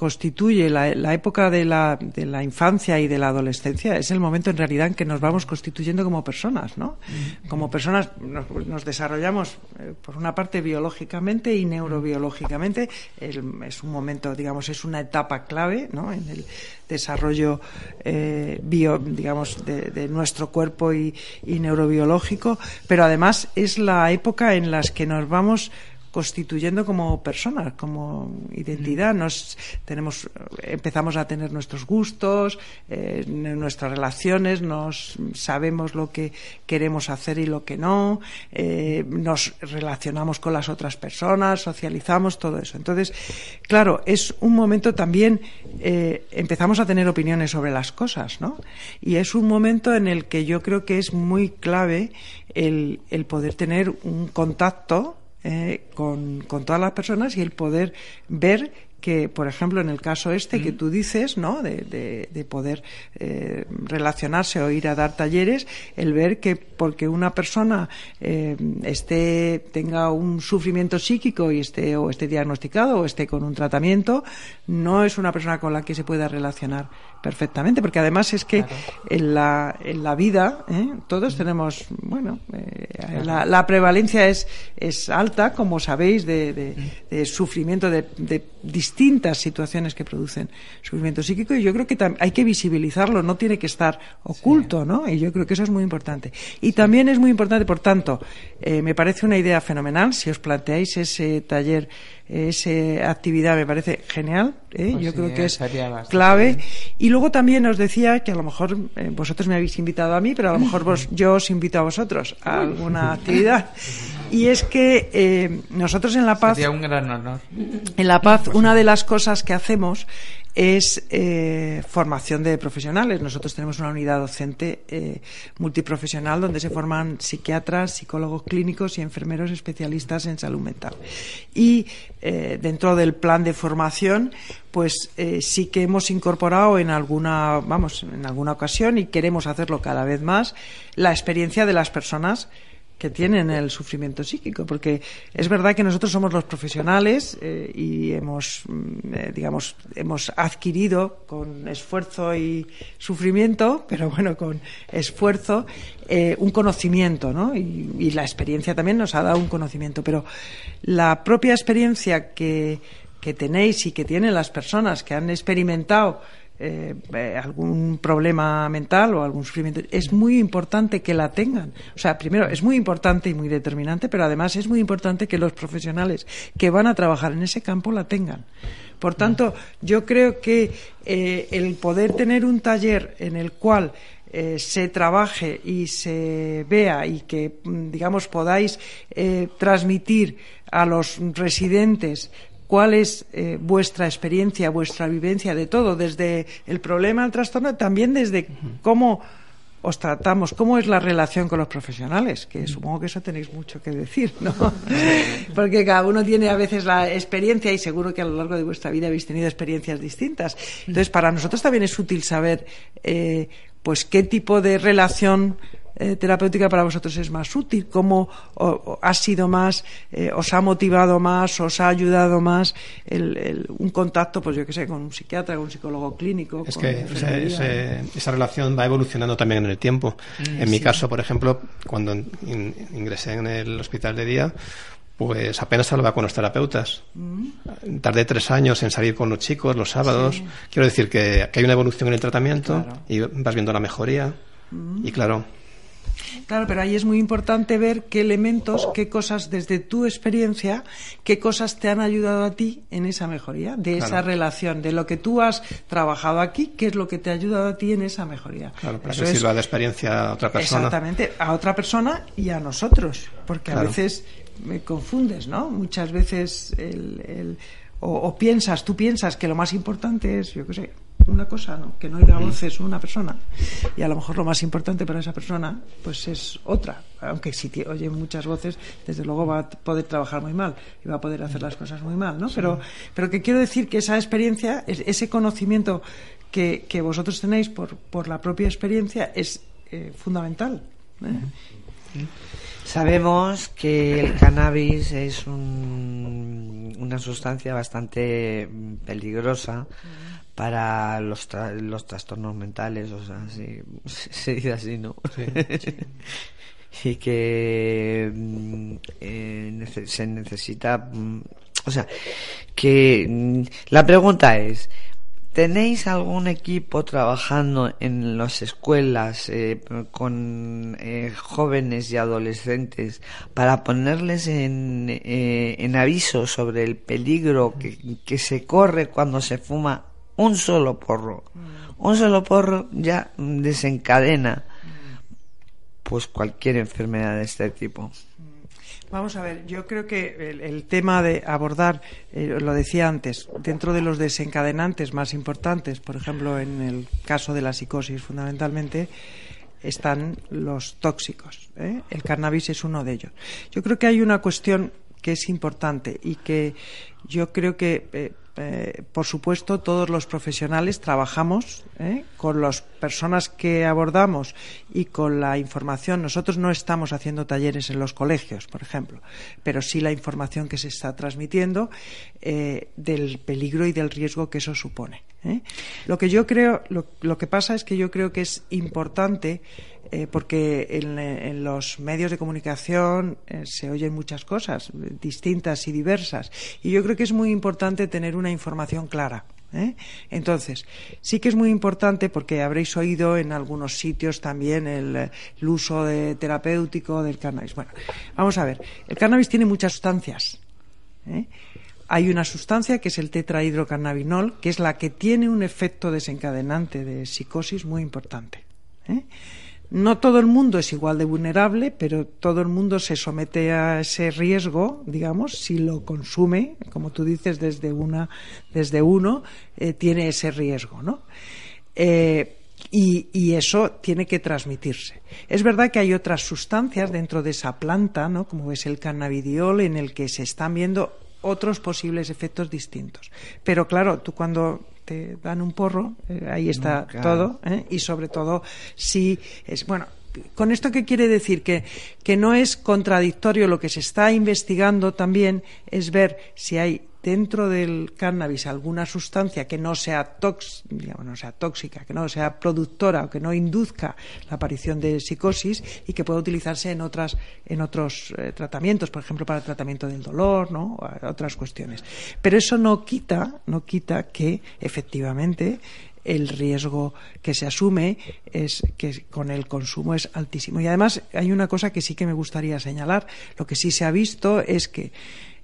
[0.02, 4.50] constituye la, época de la, de la, infancia y de la adolescencia, es el momento
[4.50, 6.96] en realidad en que nos vamos constituyendo como personas, ¿no?
[7.46, 12.90] Como personas nos, desarrollamos, eh, por una parte, biológicamente y neurobiológicamente.
[13.20, 16.12] es un momento, digamos, es una etapa clave, ¿no?
[16.12, 16.44] En el
[16.88, 17.60] desarrollo
[18.04, 21.14] eh, bio, digamos, de, nuestro cuerpo y,
[21.46, 25.70] y neurobiológico, pero además es la época en la que nos vamos
[26.12, 29.14] constituyendo como personas, como identidad.
[29.14, 30.30] Nos tenemos,
[30.62, 32.58] empezamos a tener nuestros gustos,
[32.90, 36.32] eh, nuestras relaciones, nos sabemos lo que
[36.66, 38.20] queremos hacer y lo que no,
[38.52, 42.76] eh, nos relacionamos con las otras personas, socializamos, todo eso.
[42.76, 43.14] Entonces,
[43.66, 45.40] claro, es un momento también
[45.80, 48.58] eh, empezamos a tener opiniones sobre las cosas, ¿no?
[49.00, 52.12] Y es un momento en el que yo creo que es muy clave
[52.54, 57.92] el, el poder tener un contacto eh, con, con, todas las personas y el poder
[58.28, 61.60] ver que, por ejemplo, en el caso este que tú dices, ¿no?
[61.60, 62.82] De, de, poder
[63.18, 67.88] eh, relacionarse o ir a dar talleres, el ver que porque una persona
[68.20, 73.54] eh, esté tenga un sufrimiento psíquico y esté o esté diagnosticado o esté con un
[73.54, 74.22] tratamiento,
[74.68, 76.88] no es una persona con la que se pueda relacionar
[77.22, 78.64] perfectamente, porque además es que
[79.08, 80.88] en, la, en la vida ¿eh?
[81.06, 86.74] todos tenemos, bueno, eh, la, la, prevalencia es, es alta, como sabéis, de, de,
[87.08, 90.48] de sufrimiento, de, de, distintas situaciones que producen
[90.82, 95.08] sufrimiento psíquico, y yo creo que hay que visibilizarlo, no tiene que estar oculto, ¿no?
[95.08, 96.32] Y yo creo que eso es muy importante.
[96.60, 98.20] Y también es muy importante, por tanto,
[98.60, 101.88] eh, me parece una idea fenomenal si os planteáis ese taller
[102.32, 104.90] esa actividad me parece genial, ¿eh?
[104.92, 106.46] pues yo sí, creo que es estaría clave.
[106.54, 106.60] bien.
[106.98, 110.20] Y luego también os decía que a lo mejor eh, vosotros me habéis invitado a
[110.20, 113.70] mí, pero a lo mejor vos, yo os invito a vosotros a alguna actividad.
[114.30, 117.40] Y es que eh, nosotros en La Paz, Sería un gran honor.
[117.96, 120.06] en La Paz, una de las cosas que hacemos
[120.54, 123.22] es eh, formación de profesionales.
[123.22, 125.20] Nosotros tenemos una unidad docente eh,
[125.58, 130.94] multiprofesional donde se forman psiquiatras, psicólogos clínicos y enfermeros especialistas en salud mental.
[131.54, 131.86] Y
[132.20, 134.32] eh, dentro del plan de formación,
[134.70, 135.10] pues
[135.40, 140.22] sí que hemos incorporado en alguna, vamos, en alguna ocasión y queremos hacerlo cada vez
[140.22, 140.54] más
[140.94, 142.48] la experiencia de las personas
[143.02, 145.02] que tienen el sufrimiento psíquico, porque
[145.34, 148.62] es verdad que nosotros somos los profesionales eh, y hemos,
[149.12, 152.64] eh, digamos, hemos adquirido con esfuerzo y
[152.98, 155.66] sufrimiento, pero bueno, con esfuerzo,
[156.08, 157.56] eh, un conocimiento, ¿no?
[157.56, 160.24] Y, la experiencia también nos ha dado un conocimiento, pero
[160.82, 162.78] la propia experiencia que
[163.36, 166.20] tenéis y que tienen las personas que han experimentado
[166.64, 171.72] eh, eh, algún problema mental o algún sufrimiento, es muy importante que la tengan.
[171.96, 175.38] O sea, primero, es muy importante y muy determinante, pero además es muy importante que
[175.38, 176.24] los profesionales
[176.56, 178.44] que van a trabajar en ese campo la tengan.
[179.00, 180.70] Por tanto, yo creo que
[181.04, 183.90] eh, el poder tener un taller en el cual
[184.32, 188.78] eh, se trabaje y se vea y que, digamos, podáis
[189.58, 190.38] transmitir
[190.70, 192.30] a los residentes
[192.72, 198.14] cuál es eh, vuestra experiencia, vuestra vivencia de todo, desde el problema al trastorno, también
[198.14, 198.48] desde
[198.80, 199.20] cómo
[199.82, 203.82] os tratamos, cómo es la relación con los profesionales, que supongo que eso tenéis mucho
[203.82, 204.54] que decir, ¿no?
[205.54, 208.62] Porque cada uno tiene a veces la experiencia y seguro que a lo largo de
[208.62, 210.56] vuestra vida habéis tenido experiencias distintas.
[210.86, 212.64] Entonces, para nosotros también es útil saber,
[213.04, 213.50] eh,
[213.82, 215.58] pues, qué tipo de relación
[215.96, 220.52] eh, terapéutica para vosotros es más útil, cómo o, o ha sido más, eh, os
[220.52, 222.74] ha motivado más, os ha ayudado más
[223.04, 226.64] el, el, un contacto, pues yo que sé, con un psiquiatra, con un psicólogo clínico.
[226.66, 230.16] Es con que ese, ese, esa relación va evolucionando también en el tiempo.
[230.38, 230.84] En mi sí.
[230.84, 234.52] caso, por ejemplo, cuando in, ingresé en el hospital de día,
[235.16, 237.02] pues apenas hablaba con los terapeutas.
[237.14, 237.98] Mm.
[238.00, 240.36] Tardé tres años en salir con los chicos los sábados.
[240.36, 240.44] Sí.
[240.70, 243.00] Quiero decir que, que, hay una evolución en el tratamiento Claro.
[243.08, 244.34] y vas viendo la mejoría.
[244.70, 245.06] Mm.
[245.06, 245.44] Y claro,
[246.46, 250.84] Claro, pero ahí es muy importante ver qué elementos, qué cosas desde tu experiencia,
[251.24, 255.06] qué cosas te han ayudado a ti en esa mejoría, de esa relación, de lo
[255.06, 258.02] que tú has trabajado aquí, qué es lo que te ha ayudado a ti en
[258.02, 258.72] esa mejoría.
[258.80, 260.86] claro para Eso que sirva de experiencia a otra persona.
[260.86, 264.24] Exactamente, a otra persona y a nosotros, porque a veces
[264.64, 265.70] me confundes, ¿no?
[265.70, 267.58] Muchas veces el, el-
[268.00, 270.90] o, o piensas, tú piensas que lo más importante es, yo qué sé,
[271.26, 271.98] una cosa, ¿no?
[271.98, 273.36] Que no oiga voces una persona
[273.96, 277.68] y a lo mejor lo más importante para esa persona pues es otra, aunque si
[277.68, 281.20] te oye muchas voces, desde luego va a poder trabajar muy mal y va a
[281.20, 282.48] poder hacer las cosas muy mal, ¿no?
[282.54, 282.80] Pero
[283.14, 286.02] pero que quiero decir que esa experiencia, es- ese conocimiento
[286.50, 290.82] que, que vosotros tenéis por, por la propia experiencia es eh, fundamental.
[291.24, 292.26] ¿eh?
[292.84, 299.86] Sabemos que el cannabis es un- una sustancia bastante mm, peligrosa
[300.62, 305.16] para los, tra- los trastornos mentales, o sea, sí, se dice así, ¿no?
[307.04, 311.42] y que mm, eh, nece- se necesita, mm,
[311.86, 312.06] o sea,
[312.76, 314.88] que mm, la pregunta es,
[315.52, 323.20] ¿Tenéis algún equipo trabajando en las escuelas eh, con eh, jóvenes y adolescentes
[323.52, 329.58] para ponerles en, eh, en aviso sobre el peligro que, que se corre cuando se
[329.58, 331.44] fuma un solo porro?
[331.98, 334.64] Un solo porro ya desencadena
[336.02, 338.10] pues cualquier enfermedad de este tipo.
[339.10, 342.00] Vamos a ver, yo creo que el, tema de abordar,
[342.32, 347.52] eh, lo decía antes, dentro de los desencadenantes más importantes, por ejemplo, en el caso
[347.52, 349.08] de la psicosis fundamentalmente,
[349.82, 351.70] están los tóxicos.
[351.76, 352.00] ¿eh?
[352.08, 353.32] El cannabis es uno de ellos.
[353.70, 356.74] Yo creo que hay una cuestión que es importante y que
[357.24, 362.24] yo creo que eh, eh, por supuesto, todos los profesionales trabajamos ¿eh?
[362.36, 364.54] con las personas que abordamos
[364.92, 366.20] y con la información.
[366.20, 369.22] Nosotros no estamos haciendo talleres en los colegios, por ejemplo,
[369.62, 371.90] pero sí la información que se está transmitiendo
[372.42, 375.22] eh, del peligro y del riesgo que eso supone.
[376.06, 379.60] Lo que yo creo, lo, lo que pasa es que yo creo que es importante
[380.14, 386.52] eh, porque en, los medios de comunicación eh, se oyen muchas cosas distintas y diversas.
[386.82, 389.46] Y yo creo que es muy importante tener una información clara.
[389.72, 389.96] ¿eh?
[390.28, 390.84] Entonces,
[391.22, 396.04] sí que es muy importante porque habréis oído en algunos sitios también el, el uso
[396.04, 397.74] de terapéutico del cannabis.
[397.74, 397.92] Bueno,
[398.36, 398.82] vamos a ver.
[399.08, 400.60] El cannabis tiene muchas sustancias.
[401.26, 401.46] ¿eh?
[402.12, 407.06] Hay una sustancia que es el tetrahidrocannabinol, que es la que tiene un efecto desencadenante
[407.06, 408.66] de psicosis muy importante.
[409.08, 409.24] ¿eh?
[409.88, 414.00] No todo el mundo es igual de vulnerable, pero todo el mundo se somete a
[414.00, 418.28] ese riesgo, digamos, si lo consume, como tú dices, desde una,
[418.74, 419.42] desde uno,
[419.78, 421.22] eh, tiene ese riesgo, ¿no?
[421.96, 422.58] Eh,
[422.90, 425.22] y, y, eso tiene que transmitirse.
[425.48, 428.46] Es verdad que hay otras sustancias dentro de esa planta, ¿no?
[428.46, 433.30] como es el cannabidiol, en el que se están viendo otros posibles efectos distintos.
[433.62, 437.22] Pero claro, tú cuando te dan un porro, eh, ahí está claro.
[437.22, 437.84] todo, ¿eh?
[437.90, 438.62] y sobre todo
[438.94, 440.06] si es bueno.
[440.54, 441.62] ¿Con esto qué quiere decir?
[441.62, 441.84] Que,
[442.22, 447.68] que no es contradictorio lo que se está investigando también es ver si hay dentro
[447.68, 452.58] del cannabis alguna sustancia que no sea, tox, digamos, no sea tóxica, que no sea
[452.58, 454.16] productora o que no induzca
[454.50, 459.22] la aparición de psicosis y que pueda utilizarse en, otras, en otros eh, tratamientos, por
[459.22, 460.98] ejemplo, para el tratamiento del dolor, ¿no?
[460.98, 462.02] O otras cuestiones.
[462.40, 465.80] Pero eso no quita, no quita que efectivamente
[466.24, 470.80] el riesgo que se asume es que con el consumo es altísimo.
[470.80, 473.26] Y además hay una cosa que sí que me gustaría señalar.
[473.58, 475.12] Lo que sí se ha visto es que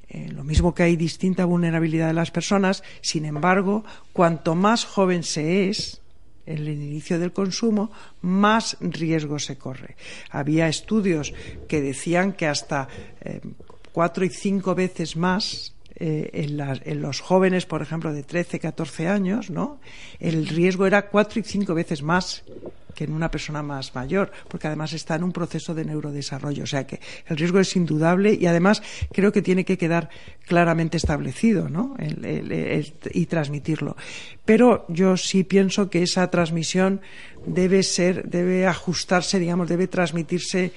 [0.09, 5.23] eh, lo mismo que hay distinta vulnerabilidad de las personas, sin embargo, cuanto más joven
[5.23, 6.01] se es,
[6.47, 7.91] en el inicio del consumo,
[8.23, 9.97] más riesgo se corre.
[10.31, 11.35] Había estudios
[11.69, 12.89] que decían que hasta
[13.21, 13.41] eh,
[13.93, 19.09] cuatro y cinco veces más eh, en, en, los jóvenes, por ejemplo, de 13, 14
[19.09, 19.79] años, ¿no?
[20.21, 22.45] El riesgo era cuatro y cinco veces más
[22.99, 26.65] que en una persona más mayor, porque además está en un proceso de neurodesarrollo.
[26.65, 28.83] O sea que el riesgo es indudable y además
[29.13, 30.11] creo que tiene que quedar
[30.49, 31.95] claramente establecido ¿no?
[32.01, 33.97] el, y transmitirlo.
[34.45, 37.01] Pero yo sí pienso que esa transmisión
[37.47, 40.73] debe ser, debe ajustarse, digamos, debe transmitirse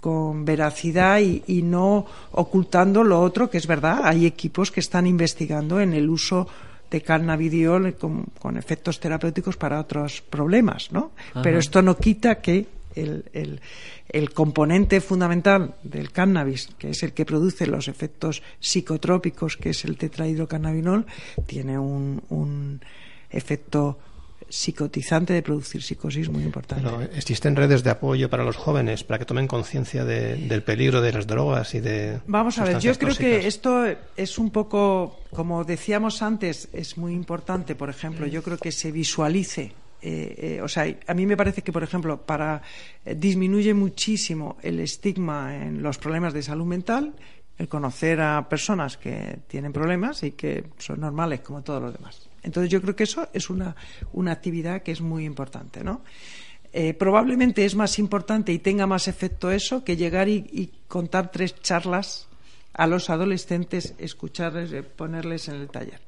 [0.00, 5.80] con veracidad y, no ocultando lo otro, que es verdad, hay equipos que están investigando
[5.80, 6.46] en el uso
[6.94, 11.10] de cannabidiol con, con efectos terapéuticos para otros problemas, ¿no?
[11.32, 11.42] Ajá.
[11.42, 13.60] Pero esto no quita que el, el,
[14.08, 19.84] el, componente fundamental del cannabis, que es el que produce los efectos psicotrópicos, que es
[19.84, 21.04] el tetrahidrocannabinol,
[21.46, 22.80] tiene un, un
[23.28, 23.98] efecto
[24.54, 26.84] psicotizante de producir psicosis muy importante.
[26.84, 31.00] Pero existen redes de apoyo para los jóvenes para que tomen conciencia de, del peligro
[31.00, 32.20] de las drogas y de.
[32.26, 33.40] Vamos a ver, yo creo tóxicas.
[33.40, 33.84] que esto
[34.16, 38.92] es un poco, como decíamos antes, es muy importante, por ejemplo, yo creo que se
[38.92, 39.72] visualice
[40.06, 42.60] eh, eh, o sea, a mí me parece que, por ejemplo, para
[43.06, 47.14] eh, disminuye muchísimo el estigma en los problemas de salud mental,
[47.56, 52.28] el conocer a personas que tienen problemas y que son normales como todos los demás.
[52.44, 53.74] Entonces yo creo que eso es una,
[54.12, 56.02] una actividad que es muy importante, ¿no?
[56.72, 61.30] Eh, probablemente es más importante y tenga más efecto eso que llegar y, y contar
[61.30, 62.28] tres charlas
[62.72, 66.00] a los adolescentes, escucharles, eh, ponerles en el taller.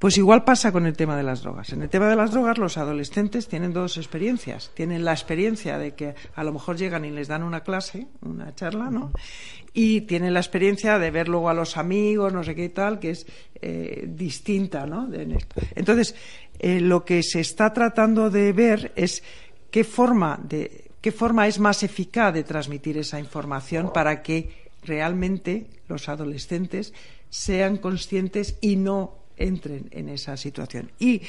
[0.00, 1.74] Pues igual pasa con el tema de las drogas.
[1.74, 4.70] En el tema de las drogas, los adolescentes tienen dos experiencias.
[4.72, 8.54] Tienen la experiencia de que a lo mejor llegan y les dan una clase, una
[8.54, 9.12] charla, ¿no?
[9.74, 13.10] Y tienen la experiencia de ver luego a los amigos, no sé qué tal, que
[13.10, 13.26] es
[13.60, 15.06] eh, distinta, ¿no?
[15.74, 16.14] Entonces,
[16.58, 19.22] eh, lo que se está tratando de ver es
[19.70, 25.66] qué forma de qué forma es más eficaz de transmitir esa información para que realmente
[25.88, 26.94] los adolescentes
[27.28, 30.90] sean conscientes y no entren en esa situación.
[30.98, 31.22] Y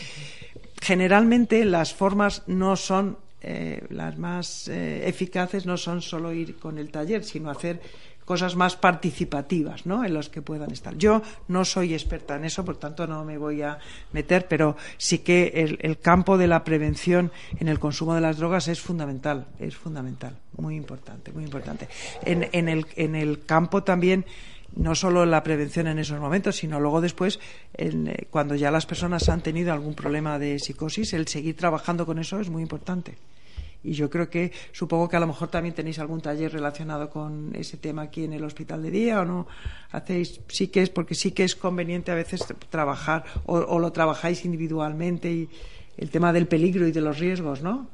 [0.82, 6.78] generalmente las formas no son eh, las más eh, eficaces, no son solo ir con
[6.78, 7.82] el taller, sino hacer
[8.26, 10.06] cosas más participativas, ¿no?
[10.06, 10.95] En los que puedan estar.
[10.95, 13.80] Yo no soy experta en eso, por tanto no me voy a
[14.13, 18.67] meter, pero sí que el, campo de la prevención en el consumo de las drogas
[18.67, 21.88] es fundamental, es fundamental, muy importante, muy importante.
[22.24, 24.26] En, el, en el campo también
[24.75, 27.39] no solo la prevención en esos momentos, sino luego después,
[27.73, 32.05] en, eh, cuando ya las personas han tenido algún problema de psicosis, el seguir trabajando
[32.05, 33.17] con eso es muy importante.
[33.84, 37.55] Y yo creo que, supongo que a lo mejor también tenéis algún taller relacionado con
[37.55, 39.47] ese tema aquí en el hospital de día o no
[39.91, 43.91] hacéis, sí que es, porque sí que es conveniente a veces trabajar o, o lo
[43.91, 45.49] trabajáis individualmente y
[45.97, 47.89] el tema del peligro y de los riesgos, ¿no?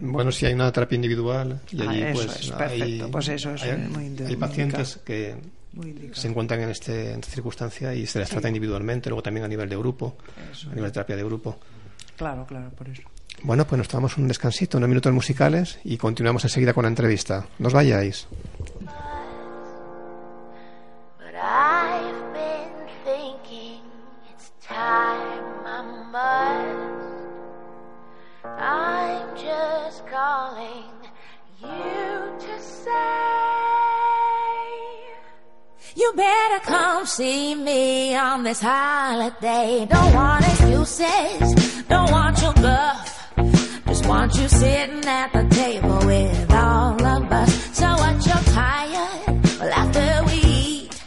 [0.00, 3.10] Bueno, si hay una terapia individual y Ah, allí eso pues es, hay, perfecto.
[3.10, 5.36] Pues eso es hay, muy hay pacientes que
[5.78, 9.44] Muy se encuentran en, este, en esta circunstancia y se les trata individualmente, luego también
[9.44, 10.16] a nivel de grupo,
[10.66, 11.56] a nivel de terapia de grupo.
[12.16, 13.02] Claro, claro, por eso.
[13.44, 17.46] Bueno, pues nos tomamos un descansito, unos minutos musicales y continuamos enseguida con la entrevista.
[17.60, 18.26] No os vayáis.
[28.60, 30.90] I'm just calling
[31.62, 34.07] you to say.
[35.96, 39.86] You better come see me on this holiday.
[39.90, 43.32] Don't want excuses, don't want your guff.
[43.86, 47.76] Just want you sitting at the table with all of us.
[47.76, 49.44] So what you're tired?
[49.60, 51.04] Well, after we eat,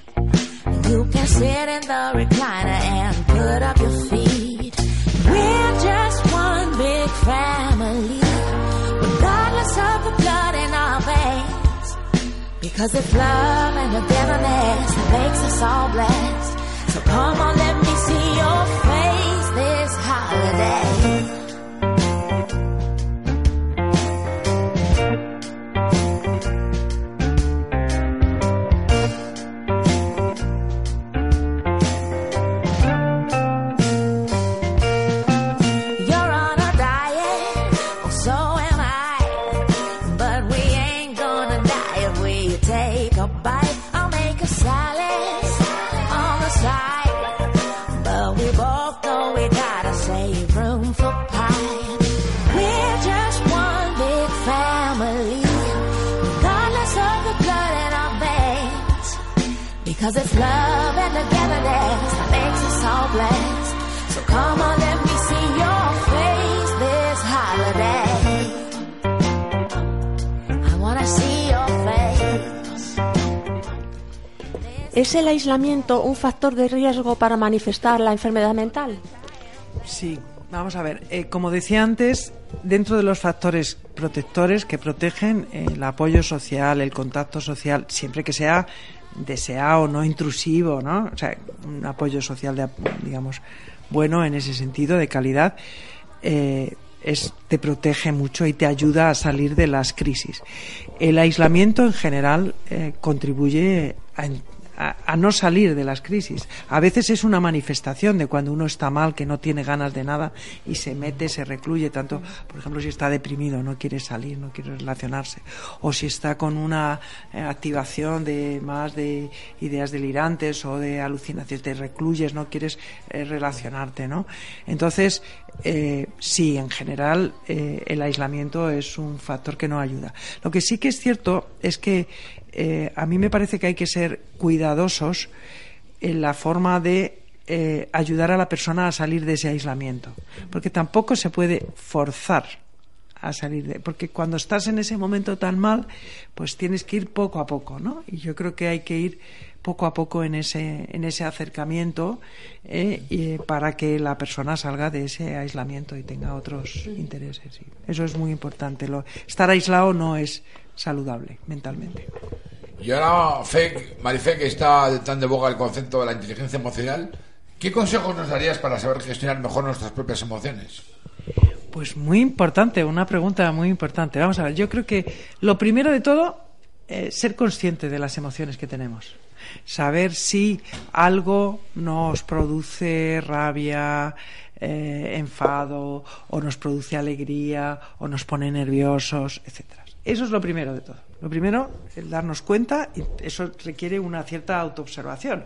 [0.89, 4.75] you can sit in the recliner and put up your feet.
[5.25, 8.20] We're just one big family,
[12.71, 16.59] Because it's love and togetherness that makes us all blessed.
[16.93, 21.40] So come on, let me see your face this holiday.
[60.45, 63.69] Love and togetherness that makes us all blessed.
[64.13, 68.05] So come on, let me see your face this holiday.
[70.71, 73.01] I wanna see your face.
[74.93, 78.99] ¿Es el aislamiento un factor de riesgo para manifestar la enfermedad mental?
[79.85, 80.19] Sí,
[80.51, 81.03] vamos a ver.
[81.09, 82.33] eh, como decía antes,
[82.63, 88.23] dentro de los factores protectores que protegen eh, el apoyo social, el contacto social, siempre
[88.25, 88.67] que sea
[89.15, 91.09] deseado, no intrusivo, ¿no?
[91.13, 92.67] O sea, un apoyo social, de,
[93.03, 93.41] digamos,
[93.89, 95.55] bueno en ese sentido, de calidad,
[96.21, 100.41] eh, es, te protege mucho y te ayuda a salir de las crisis.
[100.99, 104.27] El aislamiento en general eh, contribuye a,
[105.05, 106.47] a- no salir de las crisis.
[106.69, 110.03] A veces es una manifestación de cuando uno está mal, que no tiene ganas de
[110.03, 110.33] nada
[110.65, 114.51] y se mete, se recluye tanto, por ejemplo, si está deprimido, no quiere salir, no
[114.51, 115.41] quiere relacionarse,
[115.81, 116.99] o si está con una
[117.33, 119.29] eh, activación de más de
[119.59, 122.79] ideas delirantes o de alucinaciones, te recluyes, no quieres
[123.09, 124.25] eh, relacionarte, ¿no?
[124.65, 125.21] Entonces,
[125.63, 130.13] eh, sí, en general, el aislamiento es un factor que no ayuda.
[130.43, 132.07] Lo que sí que es cierto es que
[132.51, 135.29] eh, a mí me parece que hay que ser cuidadosos
[136.01, 140.13] en la forma de eh, ayudar a la persona a salir de ese aislamiento,
[140.49, 142.45] porque tampoco se puede forzar
[143.21, 145.87] a salir de, porque cuando estás en ese momento tan mal,
[146.33, 148.03] pues tienes que ir poco a poco, ¿no?
[148.07, 149.19] Y yo creo que hay que ir
[149.61, 152.19] poco a poco en ese en ese acercamiento
[152.63, 157.53] eh, y, para que la persona salga de ese aislamiento y tenga otros intereses.
[157.53, 157.65] sí.
[157.87, 158.87] Eso es muy importante.
[158.87, 160.43] Lo, estar aislado no es
[160.75, 162.07] saludable mentalmente.
[162.81, 167.11] Y ahora, Fe, Marife, que está tan de boga el concepto de la inteligencia emocional,
[167.59, 170.81] ¿qué consejos nos darías para saber gestionar mejor nuestras propias emociones?
[171.71, 174.19] Pues muy importante, una pregunta muy importante.
[174.19, 175.05] Vamos a ver, yo creo que
[175.41, 176.43] lo primero de todo,
[176.87, 179.15] eh, ser consciente de las emociones que tenemos.
[179.63, 180.59] Saber si
[180.91, 184.15] algo nos produce rabia,
[184.59, 189.80] eh, enfado, o nos produce alegría, o nos pone nerviosos, etcétera.
[190.03, 190.97] Eso es lo primero de todo.
[191.21, 195.45] Lo primero, el darnos cuenta, y eso requiere una cierta autoobservación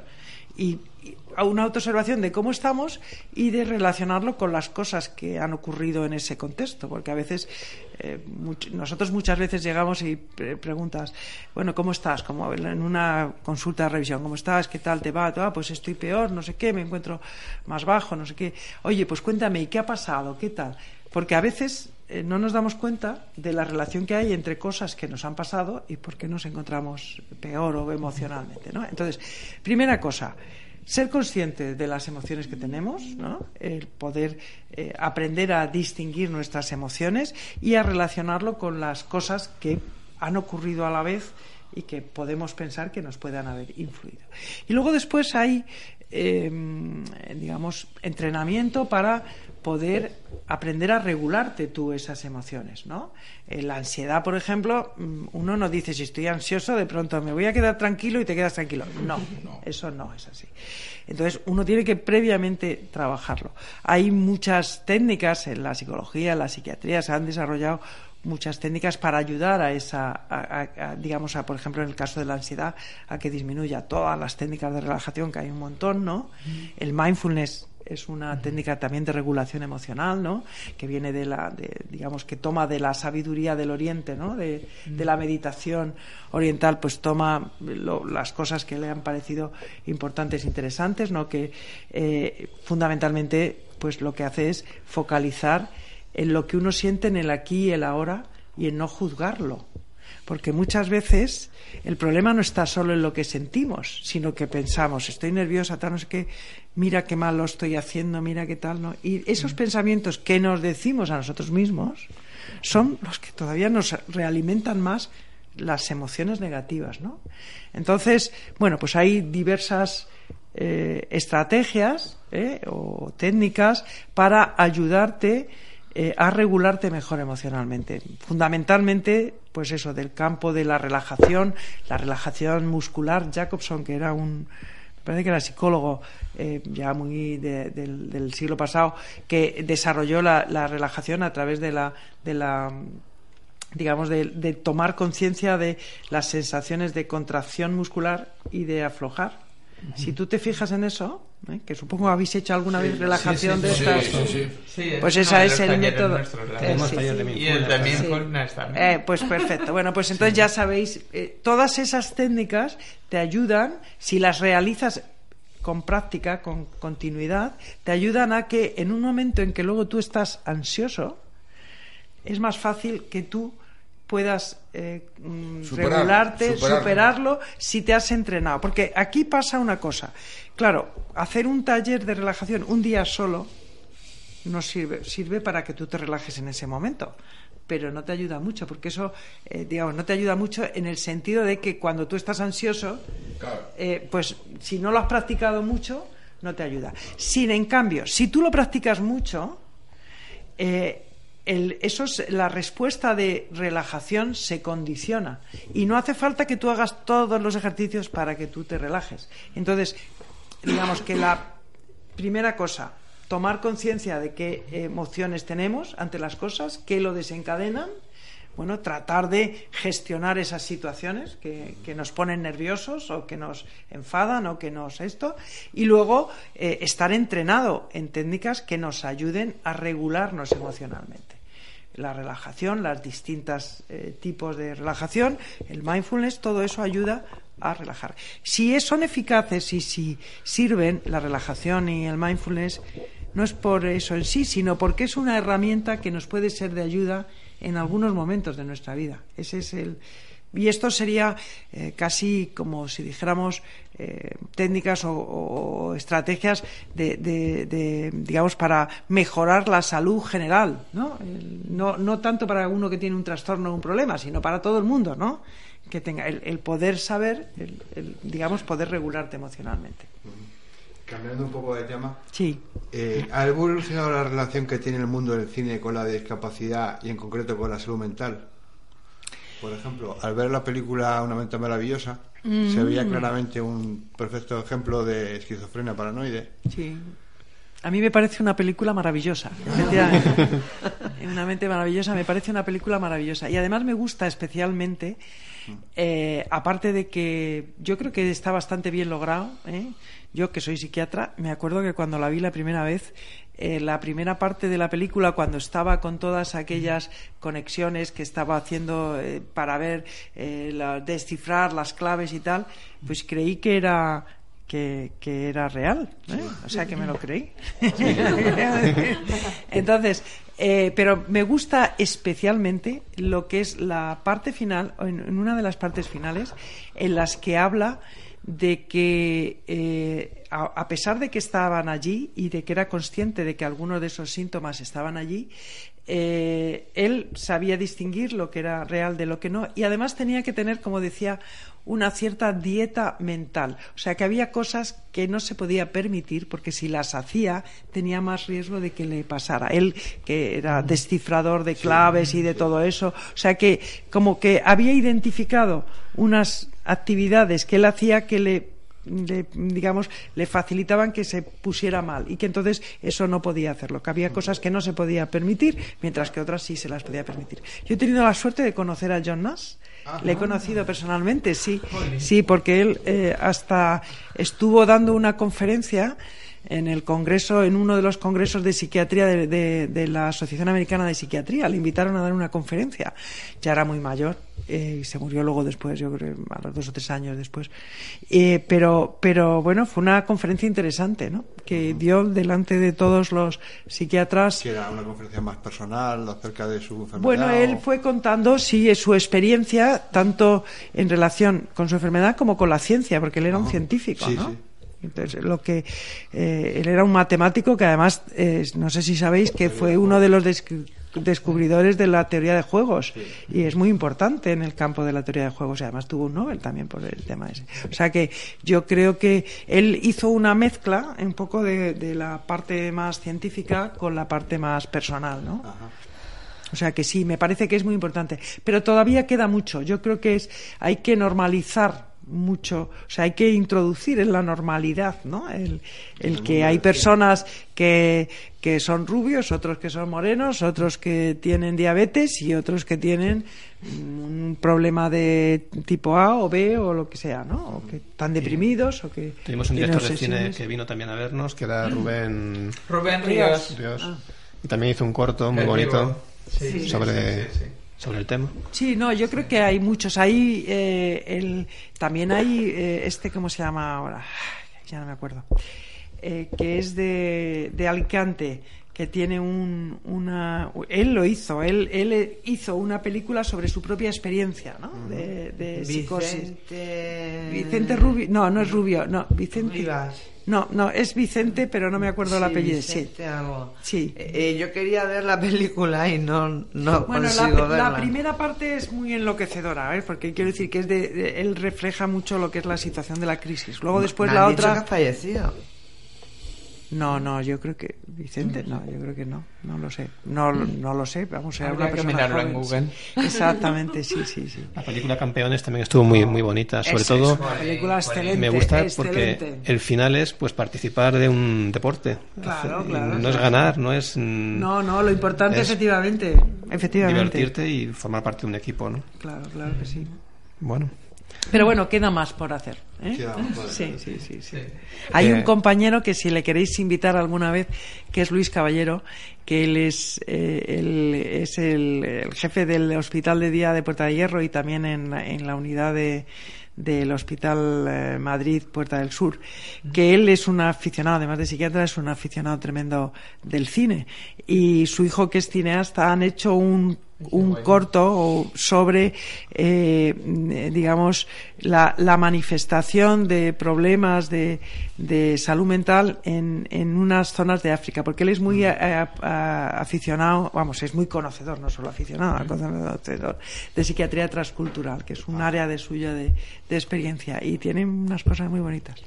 [0.57, 3.01] y, y una autoobservación de cómo estamos
[3.33, 7.49] y de relacionarlo con las cosas que han ocurrido en ese contexto, porque a veces
[7.99, 8.19] eh,
[8.71, 11.13] nosotros muchas veces llegamos y pre- preguntas,
[11.53, 12.23] bueno, ¿cómo estás?
[12.23, 14.69] Como en una consulta de revisión, ¿cómo estás?
[14.69, 15.33] ¿Qué tal te va?
[15.35, 17.19] Ah, pues estoy peor, no sé qué, me encuentro
[17.65, 18.53] más bajo, no sé qué.
[18.83, 20.37] Oye, pues cuéntame, ¿y qué ha pasado?
[20.39, 20.77] ¿Qué tal?
[21.11, 24.95] Porque a veces eh, no nos damos cuenta de la relación que hay entre cosas
[24.95, 28.85] que nos han pasado y por qué nos encontramos peor o emocionalmente, ¿no?
[28.85, 29.19] Entonces,
[29.63, 30.35] primera cosa,
[30.85, 33.47] ser consciente de las emociones que tenemos, ¿no?
[33.59, 34.37] el poder
[34.71, 39.79] eh, aprender a distinguir nuestras emociones y a relacionarlo con las cosas que
[40.19, 41.33] han ocurrido a la vez
[41.73, 44.21] y que podemos pensar que nos puedan haber influido.
[44.67, 45.65] Y luego después hay,
[46.11, 46.51] eh,
[47.35, 49.23] digamos, entrenamiento para
[49.61, 50.11] poder
[50.47, 53.13] aprender a regularte tú esas emociones, ¿no?
[53.47, 57.33] Eh, la ansiedad, por ejemplo, mm, uno no dice si estoy ansioso, de pronto me
[57.33, 58.85] voy a quedar tranquilo y te quedas tranquilo.
[59.05, 59.19] No,
[59.65, 60.47] eso no es así.
[61.07, 63.51] Entonces, uno tiene que previamente trabajarlo.
[63.83, 67.79] Hay muchas técnicas en la psicología, en la psiquiatría, se han desarrollado
[68.25, 71.95] muchas técnicas para ayudar a esa, a- a- a, digamos, a, por ejemplo, en el
[71.95, 72.75] caso de la ansiedad,
[73.07, 76.29] a que disminuya todas las técnicas de relajación, que hay un montón, ¿no?
[76.77, 80.43] El mindfulness es una técnica también de regulación emocional, ¿no?
[80.75, 84.35] Que viene de la, de, digamos, que toma de la sabiduría del Oriente, ¿no?
[84.35, 85.93] De, de la meditación
[86.31, 89.53] oriental, pues toma lo- las cosas que le han parecido
[89.85, 91.29] importantes, interesantes, ¿no?
[91.29, 91.51] Que
[91.91, 95.69] eh, fundamentalmente, pues lo que hace es focalizar
[96.15, 98.25] en lo que uno siente en el aquí y el ahora
[98.57, 99.65] y en no juzgarlo.
[100.23, 101.51] Porque muchas veces
[101.83, 105.91] el problema no está solo en lo que sentimos, sino que pensamos, estoy nerviosa, tal,
[105.91, 106.27] no sé qué,
[106.75, 108.95] mira qué mal lo estoy haciendo, mira qué tal, ¿no?
[109.03, 112.07] Y esos pensamientos que nos decimos a nosotros mismos
[112.61, 115.11] son los que todavía nos realimentan más
[115.57, 117.19] las emociones negativas, ¿no?
[117.73, 120.07] Entonces, bueno, pues hay diversas
[120.55, 125.49] eh, estrategias eh, o técnicas para ayudarte
[125.95, 128.01] eh, a regularte mejor emocionalmente.
[128.19, 131.55] Fundamentalmente, pues eso, del campo de la relajación,
[131.89, 133.31] la relajación muscular.
[133.31, 134.47] Jacobson, que era un,
[135.05, 136.01] parece que era psicólogo
[136.37, 138.95] eh, ya muy de- del, siglo pasado,
[139.27, 141.93] que desarrolló la, la relajación a través de la,
[142.25, 142.71] de la
[143.73, 145.77] digamos, de tomar conciencia de
[146.09, 149.44] las sensaciones de contracción muscular y de aflojar.
[149.95, 151.59] Si tú te fijas en eso, ¿eh?
[151.65, 154.51] que supongo habéis hecho alguna vez relajación sí, de sí, estas, sí, sí, sí.
[154.67, 156.19] Sí, pues es esa es el método.
[157.35, 158.05] Y el también.
[158.75, 159.71] Eh, pues perfecto.
[159.71, 162.77] Bueno, pues entonces ya sabéis, eh, todas esas técnicas
[163.09, 165.03] te ayudan, si las realizas
[165.61, 169.99] con práctica, con continuidad, te ayudan a que en un momento en que luego tú
[169.99, 171.17] estás ansioso,
[172.23, 173.53] es más fácil que tú
[174.07, 176.77] puedas eh, mm, regularte, superarlo.
[176.79, 178.61] superarlo si te has entrenado.
[178.61, 180.13] Porque aquí pasa una cosa.
[180.55, 183.47] Claro, hacer un taller de relajación un día solo
[184.45, 187.15] no sirve, sirve para que tú te relajes en ese momento.
[187.67, 189.11] Pero no te ayuda mucho, porque eso,
[189.45, 192.99] eh, digamos, no te ayuda mucho en el sentido de que cuando tú estás ansioso,
[193.75, 196.07] eh, pues si no lo has practicado mucho,
[196.43, 196.93] no te ayuda.
[197.17, 199.57] Sin en cambio, si tú lo practicas mucho,
[200.59, 201.04] eh,
[201.45, 205.41] el- eso es- la respuesta de relajación se condiciona
[205.73, 209.29] y no hace falta que tú hagas todos los ejercicios para que tú te relajes.
[209.55, 209.95] Entonces,
[210.63, 211.53] digamos que la
[212.15, 212.93] primera cosa,
[213.27, 217.89] tomar conciencia de qué emociones tenemos ante las cosas, qué lo desencadenan,
[218.55, 224.47] bueno, tratar de gestionar esas situaciones que, que nos ponen nerviosos o que nos enfadan
[224.47, 225.35] o que nos esto,
[225.73, 231.34] y luego eh, estar entrenado en técnicas que nos ayuden a regularnos emocionalmente.
[231.95, 233.83] La relajación, los distintos
[234.19, 235.37] tipos de relajación,
[235.69, 237.25] el mindfulness, todo eso ayuda
[237.59, 238.15] a relajar.
[238.43, 242.81] Si son eficaces y si sirven la relajación y el mindfulness,
[243.33, 246.73] no es por eso en sí, sino porque es una herramienta que nos puede ser
[246.73, 247.27] de ayuda
[247.61, 249.23] en algunos momentos de nuestra vida.
[249.37, 249.97] Ese es el
[250.55, 251.35] y esto sería
[251.73, 253.61] eh, casi como si dijéramos
[253.97, 261.17] eh, técnicas o, o estrategias de, de- de, digamos para mejorar la salud general, ¿no?
[261.21, 264.61] El- no no tanto para uno que tiene un trastorno o un problema, sino para
[264.61, 265.41] todo el mundo, ¿no?
[265.89, 270.05] Que tenga el, el poder saber, el- el, digamos poder regularte emocionalmente.
[271.05, 272.59] Cambiando un poco de tema, Sí.
[272.91, 277.09] eh, ¿ha evolucionado la relación que tiene el mundo del cine con la discapacidad y
[277.11, 278.47] en concreto con la salud mental?
[279.61, 283.09] Por ejemplo, al ver la película Una mente maravillosa, se veía Mm.
[283.09, 286.49] claramente un perfecto ejemplo de esquizofrenia paranoide.
[286.69, 286.97] Sí.
[287.83, 290.47] A mí me parece una película maravillosa, efectivamente.
[291.23, 293.49] una mente maravillosa, me parece una película maravillosa.
[293.49, 295.17] Y además me gusta especialmente
[295.95, 299.49] Eh, aparte de que yo creo que está bastante bien logrado.
[299.65, 299.93] ¿eh?
[300.31, 303.15] Yo, que soy psiquiatra, me acuerdo que cuando la vi la primera vez,
[303.57, 308.57] eh, la primera parte de la película, cuando estaba con todas aquellas conexiones que estaba
[308.57, 312.65] haciendo eh, para ver, eh, la- descifrar las claves y tal,
[313.05, 314.25] pues creí que era
[314.67, 316.39] que, que era real, ¿eh?
[316.65, 317.51] o sea que me lo creí.
[319.71, 320.23] Entonces,
[320.57, 325.55] eh, pero me gusta especialmente lo que es la parte final, o en, en una
[325.55, 326.53] de las partes finales,
[326.95, 327.99] en las que habla
[328.45, 333.43] de que eh, a, a pesar de que estaban allí y de que era consciente
[333.43, 335.49] de que algunos de esos síntomas estaban allí,
[336.07, 340.43] eh, él sabía distinguir lo que era real de lo que no y además tenía
[340.43, 341.39] que tener, como decía,
[341.85, 343.77] una cierta dieta mental.
[343.95, 348.21] O sea que había cosas que no se podía permitir porque si las hacía tenía
[348.21, 349.67] más riesgo de que le pasara.
[349.67, 349.95] Él,
[350.25, 353.79] que era descifrador de claves y de todo eso, o sea que
[354.09, 355.85] como que había identificado
[356.15, 358.74] unas actividades que él hacía que le
[359.05, 364.01] le, digamos, le facilitaban que se pusiera mal y que entonces eso no podía hacerlo,
[364.03, 367.23] que había cosas que no se podía permitir, mientras que otras sí se las podía
[367.25, 367.61] permitir.
[367.85, 369.73] Yo he tenido la suerte de conocer a John Nash,
[370.23, 371.81] le he conocido personalmente, sí,
[372.19, 374.03] sí, porque él eh, hasta
[374.35, 376.15] estuvo dando una conferencia
[376.67, 380.67] en el congreso, en uno de los congresos de psiquiatría de, de- de la Asociación
[380.69, 381.69] Americana de Psiquiatría.
[381.69, 383.13] Le invitaron a dar una conferencia.
[383.61, 384.35] Ya era muy mayor
[384.67, 387.69] eh, se murió luego después, yo creo, a los dos o tres años después.
[388.29, 391.45] Eh, pero, pero bueno, fue una conferencia interesante, ¿no?
[391.65, 394.61] Que dio delante de todos los psiquiatras.
[394.61, 397.21] Que era una conferencia más personal acerca de su enfermedad.
[397.21, 400.63] Bueno, él o- fue contando, sí, su experiencia, tanto
[400.93, 403.71] en relación con su enfermedad como con la ciencia, porque él era un Ajá.
[403.71, 404.49] científico, Sí, ¿no?
[404.49, 404.57] sí.
[405.03, 405.85] Entonces, lo que
[406.33, 410.19] eh, él era un matemático que además, eh, no sé si sabéis que fue uno
[410.19, 410.43] de los
[411.15, 413.13] descubridores de la teoría de juegos
[413.49, 416.25] y es muy importante en el campo de la teoría de juegos y además tuvo
[416.25, 417.65] un Nobel también por el tema ese.
[417.89, 418.29] O sea que
[418.63, 423.93] yo creo que él hizo una mezcla un poco de, de la parte más científica
[423.93, 425.63] con la parte más personal, ¿no?
[426.73, 428.39] O sea que sí, me parece que es muy importante.
[428.63, 429.81] Pero todavía queda mucho.
[429.81, 430.49] Yo creo que es,
[430.79, 435.49] hay que normalizar mucho, o sea, hay que introducir en la normalidad, ¿no?
[435.49, 435.81] El,
[436.19, 437.45] el que hay personas
[437.75, 442.97] que, que son rubios, otros que son morenos, otros que tienen diabetes y otros que
[442.97, 443.45] tienen
[443.81, 447.77] mm, un problema de tipo A o B o lo que sea, ¿no?
[447.77, 451.15] O que están deprimidos o que Tuvimos un director de cine que vino también a
[451.15, 453.77] vernos, que era Rubén Rubén Ríos.
[453.77, 454.01] Ríos.
[454.03, 454.17] Ah.
[454.63, 456.21] Y también hizo un corto muy El bonito.
[456.49, 457.65] Sí, sobre, sí, sí, sí.
[457.97, 458.49] Sobre el tema.
[458.71, 460.17] Sí, no, yo creo que hay muchos.
[460.17, 461.67] Hay eh, el,
[461.97, 464.23] también hay eh, este, ¿cómo se llama ahora?
[464.87, 465.43] Ya no me acuerdo.
[466.21, 468.61] Eh, que es de, de Alicante,
[468.93, 470.71] que tiene un, una.
[470.89, 475.07] Él lo hizo, él, él hizo una película sobre su propia experiencia, ¿no?
[475.07, 476.41] De, de psicosis.
[476.41, 477.49] Vicente...
[477.51, 478.27] Vicente Rubio.
[478.29, 479.73] No, no es Rubio, no, Vicente.
[479.73, 480.34] Rivas.
[480.47, 482.81] No, no, es Vicente, pero no me acuerdo el Sí, apellido.
[482.81, 482.93] Sí.
[482.99, 483.73] Vicente algo.
[483.81, 484.13] Sí.
[484.15, 487.95] Eh, eh, yo quería ver la película y no, no Bueno, la, consigo la verla.
[487.97, 490.03] primera parte es muy enloquecedora, ¿eh?
[490.03, 493.19] porque quiero decir que es de, de- él refleja mucho lo que es la situación
[493.19, 493.81] de la crisis.
[493.81, 494.81] Luego después Me la dicho que otra.
[494.81, 495.53] ha fallecido.
[496.95, 500.53] No, no, yo creo que Vicente, no, yo creo que no, no lo sé, no,
[500.53, 501.25] no lo sé.
[501.25, 502.87] Vamos a una persona en Google.
[502.87, 503.19] sí.
[503.19, 504.65] Exactamente, sí, sí, sí.
[504.73, 506.83] La película Campeones también estuvo muy, muy bonita.
[506.83, 508.37] Sobre todo, es una película excelente.
[508.37, 509.35] me gusta excelente.
[509.35, 512.17] porque el final es pues participar de un deporte.
[512.41, 516.35] Claro, claro, no es ganar, no es mm, No, no, lo importante Es efectivamente,
[516.71, 517.37] efectivamente.
[517.37, 519.03] divertirte y formar parte de un equipo, ¿no?
[519.19, 520.07] Claro, claro que sí.
[520.61, 520.89] Bueno,
[521.51, 522.77] Pero bueno, queda más por hacer.
[523.03, 523.17] ¿eh?
[523.69, 524.57] Sí, sí, sí, sí.
[525.13, 527.67] Hay Eh, un compañero que si le queréis invitar alguna vez,
[528.11, 529.03] que es Luis Caballero,
[529.45, 534.05] que él es, eh, él es el, el jefe del Hospital de Día de Puerta
[534.05, 536.25] de Hierro y también en, en la unidad de
[536.75, 539.39] del Hospital eh, Madrid Puerta del Sur,
[539.93, 544.07] que él es un aficionado, además de psiquiatra, es un aficionado tremendo del cine.
[544.45, 546.97] Y su hijo, que es cineasta, han hecho un
[547.31, 549.13] un corto sobre,
[549.51, 550.13] eh,
[550.73, 551.27] digamos,
[551.59, 554.59] la, la manifestación de problemas de,
[554.97, 559.03] de salud mental en, en unas zonas de África, porque él es muy a-
[559.79, 563.39] aficionado, vamos, es muy conocedor, no solo aficionado, conocedor
[563.75, 566.33] de psiquiatría transcultural, que es un área de suya de,
[566.69, 569.01] de experiencia y tiene unas cosas muy bonitas.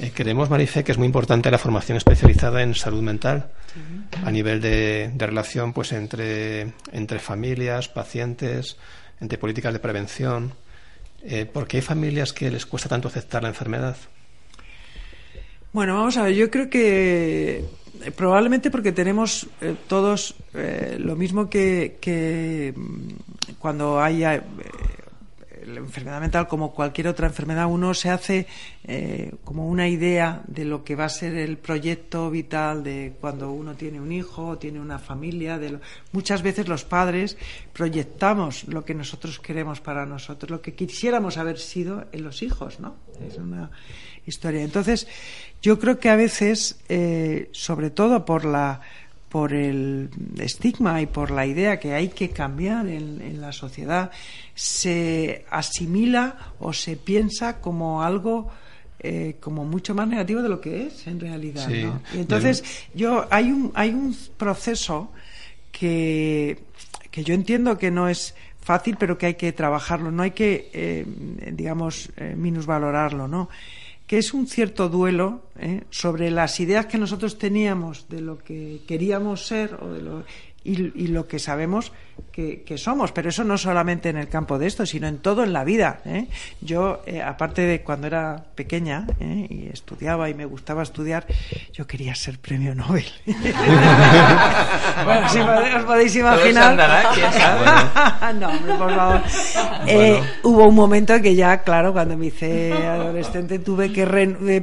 [0.00, 3.50] Eh, creemos, Marifé, que es muy importante la formación especializada en salud mental
[4.24, 8.76] a nivel de, de relación pues entre, entre familias, pacientes,
[9.20, 10.54] entre políticas de prevención.
[11.22, 13.96] Eh, ¿Por qué hay familias que les cuesta tanto aceptar la enfermedad?
[15.72, 17.64] Bueno, vamos a ver, yo creo que
[18.02, 24.24] eh, probablemente porque tenemos eh, todos eh, lo mismo que, que, mm, cuando hay
[25.66, 28.46] la enfermedad mental, como cualquier otra enfermedad, uno se hace
[28.84, 33.50] eh, como una idea de lo que va a ser el proyecto vital de cuando
[33.52, 35.58] uno tiene un hijo, tiene una familia.
[35.58, 35.80] De lo-
[36.12, 37.36] Muchas veces los padres
[37.72, 42.80] proyectamos lo que nosotros queremos para nosotros, lo que quisiéramos haber sido en los hijos,
[42.80, 42.96] ¿no?
[43.28, 43.70] Es una
[44.26, 44.62] historia.
[44.62, 45.06] Entonces,
[45.60, 48.80] yo creo que a veces, eh, sobre todo por la
[49.34, 54.12] por el estigma y por la idea que hay que cambiar en, en la sociedad,
[54.54, 58.48] se asimila o se piensa como algo
[59.00, 61.66] eh, como mucho más negativo de lo que es en realidad.
[61.68, 61.82] Sí.
[61.82, 62.00] ¿no?
[62.14, 62.62] Y entonces,
[62.94, 65.10] yo hay un, hay un proceso
[65.72, 66.60] que,
[67.10, 70.70] que yo entiendo que no es fácil, pero que hay que trabajarlo, no hay que,
[70.72, 71.04] eh,
[71.50, 73.48] digamos, eh, minusvalorarlo, ¿no?
[74.06, 75.84] Que es un cierto duelo ¿eh?
[75.90, 80.24] sobre las ideas que nosotros teníamos de lo que queríamos ser o de lo,
[80.62, 81.92] y, y lo que sabemos
[82.34, 85.44] que, que somos, pero eso no solamente en el campo de esto, sino en todo
[85.44, 86.00] en la vida.
[86.04, 86.26] ¿eh?
[86.60, 89.46] Yo, eh, aparte de cuando era pequeña ¿eh?
[89.48, 91.26] y estudiaba y me gustaba estudiar,
[91.72, 93.06] yo quería ser premio Nobel.
[95.04, 96.70] bueno, si os podéis imaginar.
[96.72, 99.22] andará, no, hombre, por favor.
[100.42, 104.04] Hubo un momento que ya, claro, cuando me hice adolescente tuve que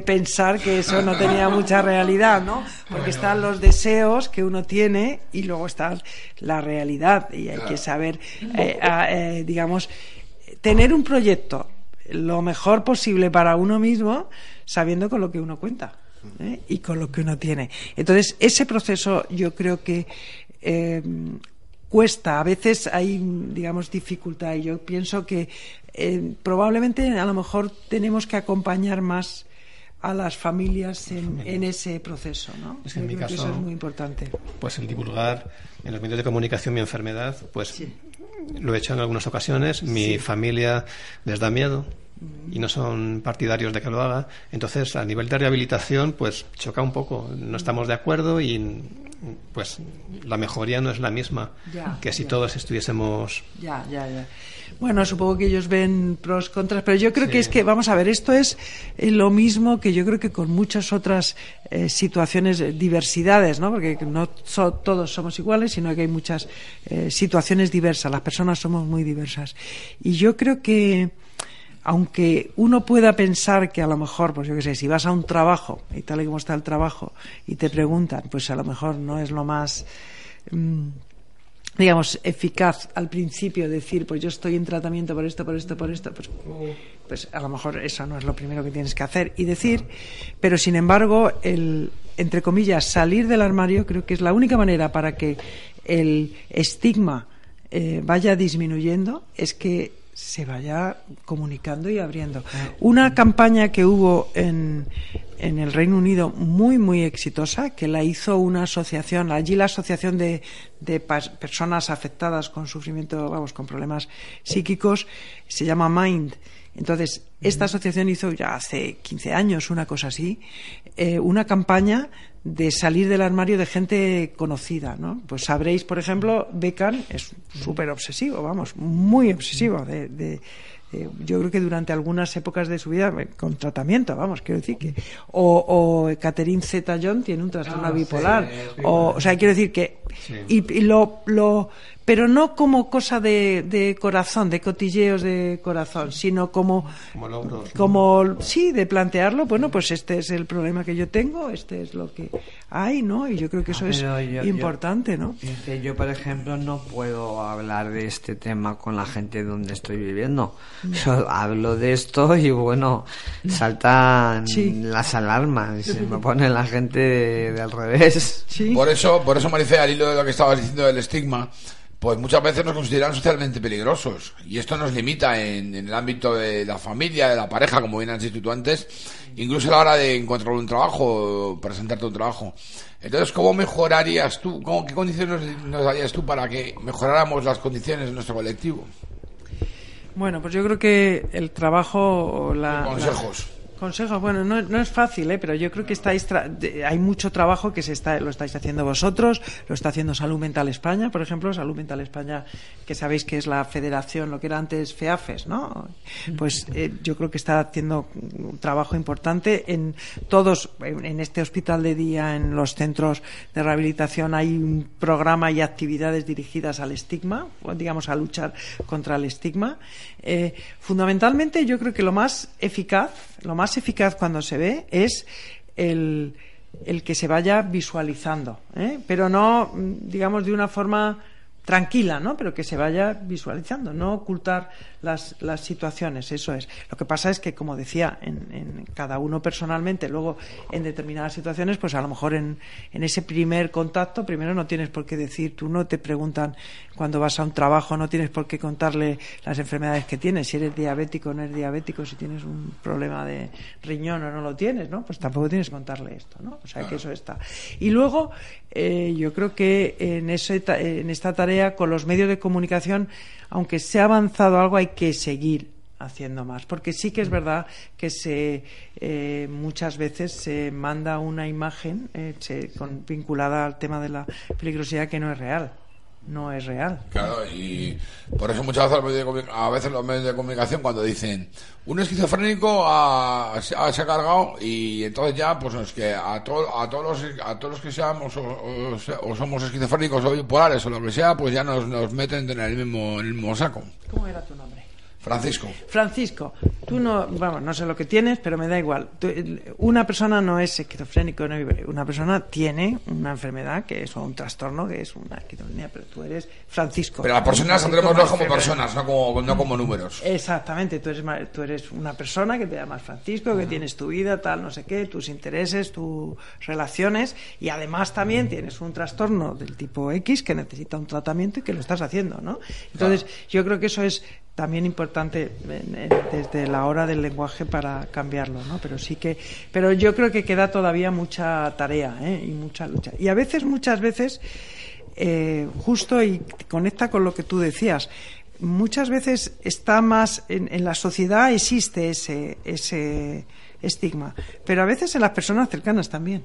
[0.04, 2.64] pensar que eso no tenía mucha realidad, ¿no?
[2.90, 5.94] Porque están los deseos que uno tiene y luego está
[6.40, 8.18] la realidad y hay que saber,
[8.56, 9.88] eh, eh, digamos,
[10.60, 11.68] tener un proyecto
[12.10, 14.28] lo mejor posible para uno mismo
[14.64, 15.94] sabiendo con lo que uno cuenta.
[16.38, 16.60] ¿eh?
[16.68, 17.70] y con lo que uno tiene.
[17.96, 20.06] Entonces, ese proceso yo creo que
[20.60, 21.02] eh,
[21.88, 25.48] cuesta, a veces hay, digamos, dificultad y yo pienso que
[25.94, 29.46] eh, probablemente a lo mejor tenemos que acompañar más
[30.02, 32.80] a las familias en, en ese proceso, ¿no?
[32.84, 34.30] Es que en mi caso- eso es muy importante.
[34.58, 35.50] pues el divulgar
[35.84, 37.82] en los medios de comunicación mi enfermedad, pues
[38.60, 39.82] lo he hecho en algunas ocasiones.
[39.84, 40.84] Mi familia
[41.24, 41.84] les da miedo
[42.50, 44.28] y no son partidarios de que lo haga.
[44.50, 47.30] Entonces, a nivel de rehabilitación, pues choca un poco.
[47.36, 48.82] No estamos de acuerdo y
[49.52, 49.78] pues
[50.24, 52.28] la mejoría no es la misma Ya, que si ya.
[52.30, 54.26] todos estuviésemos Ya, ya, ya.
[54.80, 57.94] Bueno, supongo que ellos ven pros, contras, pero yo creo que es que, vamos a
[57.94, 58.56] ver, esto es
[58.96, 61.36] eh, lo mismo que yo creo que con muchas otras
[61.70, 63.70] eh, situaciones, eh, diversidades, ¿no?
[63.70, 66.48] Porque no so- todos somos iguales, sino que hay muchas
[66.86, 68.10] eh, situaciones diversas.
[68.10, 69.54] Las personas somos muy diversas.
[70.02, 71.10] Y yo creo que,
[71.84, 75.12] aunque uno pueda pensar que a lo mejor, pues yo qué sé, si vas a
[75.12, 77.12] un trabajo y tal y como está el trabajo
[77.46, 79.84] y te preguntan, pues a lo mejor no es lo más.
[80.50, 80.88] mm,
[81.76, 85.90] digamos, eficaz al principio decir, pues yo estoy en tratamiento por esto, por esto, por
[85.90, 86.28] esto, pues,
[87.08, 89.84] pues a lo mejor eso no es lo primero que tienes que hacer y decir,
[90.38, 94.92] pero sin embargo, el, entre comillas, salir del armario creo que es la única manera
[94.92, 95.38] para que
[95.84, 97.26] el estigma
[97.70, 99.92] eh, vaya disminuyendo, es que
[100.22, 102.44] se vaya comunicando y abriendo.
[102.78, 104.86] Una campaña que hubo en,
[105.38, 110.16] en el Reino Unido muy, muy exitosa, que la hizo una asociación, allí la Asociación
[110.16, 110.40] de,
[110.80, 114.08] de Personas Afectadas con Sufrimiento, vamos, con problemas
[114.44, 115.08] psíquicos,
[115.48, 116.34] se llama Mind.
[116.76, 120.40] Entonces, esta asociación hizo ya hace 15 años, una cosa así,
[120.96, 122.08] eh, una campaña
[122.44, 125.20] de salir del armario de gente conocida, ¿no?
[125.26, 129.84] Pues sabréis, por ejemplo, Beckham es súper obsesivo, vamos, muy obsesivo.
[129.84, 130.40] De, de-
[130.90, 134.60] de- yo creo que durante algunas épocas de su vida, eh, con tratamiento, vamos, quiero
[134.60, 134.92] decir que.
[135.30, 138.50] O, o Catherine Zeta-Jones tiene un trastorno Ah, sí, bipolar.
[138.82, 139.98] o, o sea, quiero decir que.
[140.48, 141.70] Y, y lo, lo.
[142.04, 147.64] Pero no como cosa de, de corazón, de cotilleos de corazón, sino como como logros.
[147.74, 147.78] ¿no?
[147.78, 151.94] como sí de plantearlo bueno pues este es el problema que yo tengo este es
[151.94, 152.28] lo que
[152.70, 155.94] hay no y yo creo que eso Ah, es yo- yo- importante no Dice, yo,
[155.94, 160.56] por ejemplo, no puedo hablar de este tema con la gente donde estoy viviendo.
[161.04, 163.04] Yo hablo de esto y, bueno,
[163.48, 164.72] saltan Sí.
[164.82, 168.44] las alarmas y se me pone la gente de, de al revés.
[168.48, 171.48] sí Por eso, por eso, Maricé, al hilo de lo que estabas diciendo del estigma,
[172.02, 174.34] pues muchas veces nos consideran socialmente peligrosos.
[174.44, 177.98] Y esto nos limita en, en el ámbito de la familia, de la pareja, como
[177.98, 178.88] bien has dicho tú antes,
[179.36, 182.54] incluso a la hora de encontrar un trabajo, presentarte un trabajo.
[183.00, 188.06] Entonces, ¿cómo mejorarías tú, cómo, qué condiciones nos darías tú para que mejoráramos las condiciones
[188.06, 188.84] de nuestro colectivo?
[190.16, 193.46] bueno pues yo creo que el trabajo o la Consejos.
[193.48, 195.38] la- Consejos, bueno, no, es fácil, ¿eh?
[195.38, 196.48] pero yo creo que estáis tra-
[196.88, 200.68] hay mucho trabajo que se está, lo estáis haciendo vosotros, lo está haciendo Salud Mental
[200.68, 202.44] España, por ejemplo, Salud Mental España,
[202.86, 205.88] que sabéis que es la federación, lo que era antes FEAFES, ¿no?
[206.38, 209.96] Pues eh, yo creo que está haciendo un trabajo importante en
[210.28, 213.20] todos, en, este hospital de día, en los centros
[213.52, 218.54] de rehabilitación, hay un programa y actividades dirigidas al estigma, digamos a luchar
[218.86, 219.80] contra el estigma.
[220.22, 223.10] Eh, fundamentalmente, yo creo que lo más eficaz,
[223.44, 225.26] lo más eficaz cuando se ve es
[225.76, 226.34] el,
[226.84, 228.98] el que se vaya visualizando, ¿eh?
[229.06, 231.18] pero no, digamos, de una forma
[231.64, 232.36] tranquila, ¿no?
[232.36, 234.70] Pero que se vaya visualizando, no ocultar
[235.02, 236.68] las, las situaciones, eso es.
[236.90, 240.36] Lo que pasa es que, como decía, en, en cada uno personalmente, luego
[240.70, 242.58] en determinadas situaciones, pues a lo mejor en,
[242.92, 246.56] en ese primer contacto, primero no tienes por qué decir, tú no te preguntan
[246.96, 250.56] cuando vas a un trabajo, no tienes por qué contarle las enfermedades que tienes, si
[250.56, 253.50] eres diabético o no eres diabético, si tienes un problema de
[253.82, 255.04] riñón o no lo tienes, ¿no?
[255.04, 256.58] Pues tampoco tienes que contarle esto, ¿no?
[256.62, 257.38] O sea que eso está.
[257.80, 258.30] Y luego,
[258.70, 263.08] eh, yo creo que en, ese en esta tarea, con los medios de comunicación,
[263.50, 267.66] aunque se ha avanzado algo, hay que seguir haciendo más, porque sí que es verdad
[267.96, 268.64] que se
[268.96, 274.26] eh, muchas veces se manda una imagen eh, se- con- vinculada al tema de la
[274.58, 275.72] peligrosidad que no es real,
[276.26, 277.00] no es real.
[277.10, 277.98] Claro, y
[278.38, 281.48] por eso muchas veces los medios de, a veces los medios de comunicación cuando dicen
[281.86, 286.78] un esquizofrénico ha- ha, se ha cargado y entonces ya pues es que a, to-
[286.78, 288.96] a todos los a todos los que seamos o, o
[289.30, 292.60] o somos esquizofrénicos o bipolares o lo que sea pues ya nos, nos meten en
[292.60, 293.82] el mismo en el mismo saco.
[294.10, 294.82] ¿Cómo era tu nombre?
[295.22, 295.68] Francisco.
[295.86, 296.52] Francisco,
[296.84, 299.08] tú no, vamos, no sé lo que tienes, pero me da igual.
[299.20, 299.28] Tú,
[299.78, 301.54] una persona no es esquizofrénico, no,
[301.86, 306.06] una persona tiene una enfermedad que es o un trastorno que es una esquizofrenia, pero
[306.06, 307.22] tú eres Francisco.
[307.22, 310.20] Pero las personas tendremos como personas, no como, no como números.
[310.24, 314.40] Exactamente, tú eres, tú eres una persona que te llamas Francisco, que tienes tu vida,
[314.40, 316.34] tal, no sé qué, tus intereses, tus
[316.66, 321.62] relaciones y además también tienes un trastorno del tipo X que necesita un tratamiento y
[321.62, 322.58] que lo estás haciendo, ¿no?
[322.92, 325.50] Entonces, yo creo que eso es también importante
[326.30, 328.78] desde la hora del lenguaje para cambiarlo, ¿no?
[328.78, 329.38] Pero sí que,
[329.70, 332.44] pero yo creo que queda todavía mucha tarea ¿eh?
[332.46, 333.12] y mucha lucha.
[333.18, 334.40] Y a veces, muchas veces,
[335.16, 338.10] eh, justo y conecta con lo que tú decías.
[338.60, 343.44] Muchas veces está más en, en la sociedad existe ese ese
[343.80, 344.34] estigma,
[344.64, 346.44] pero a veces en las personas cercanas también.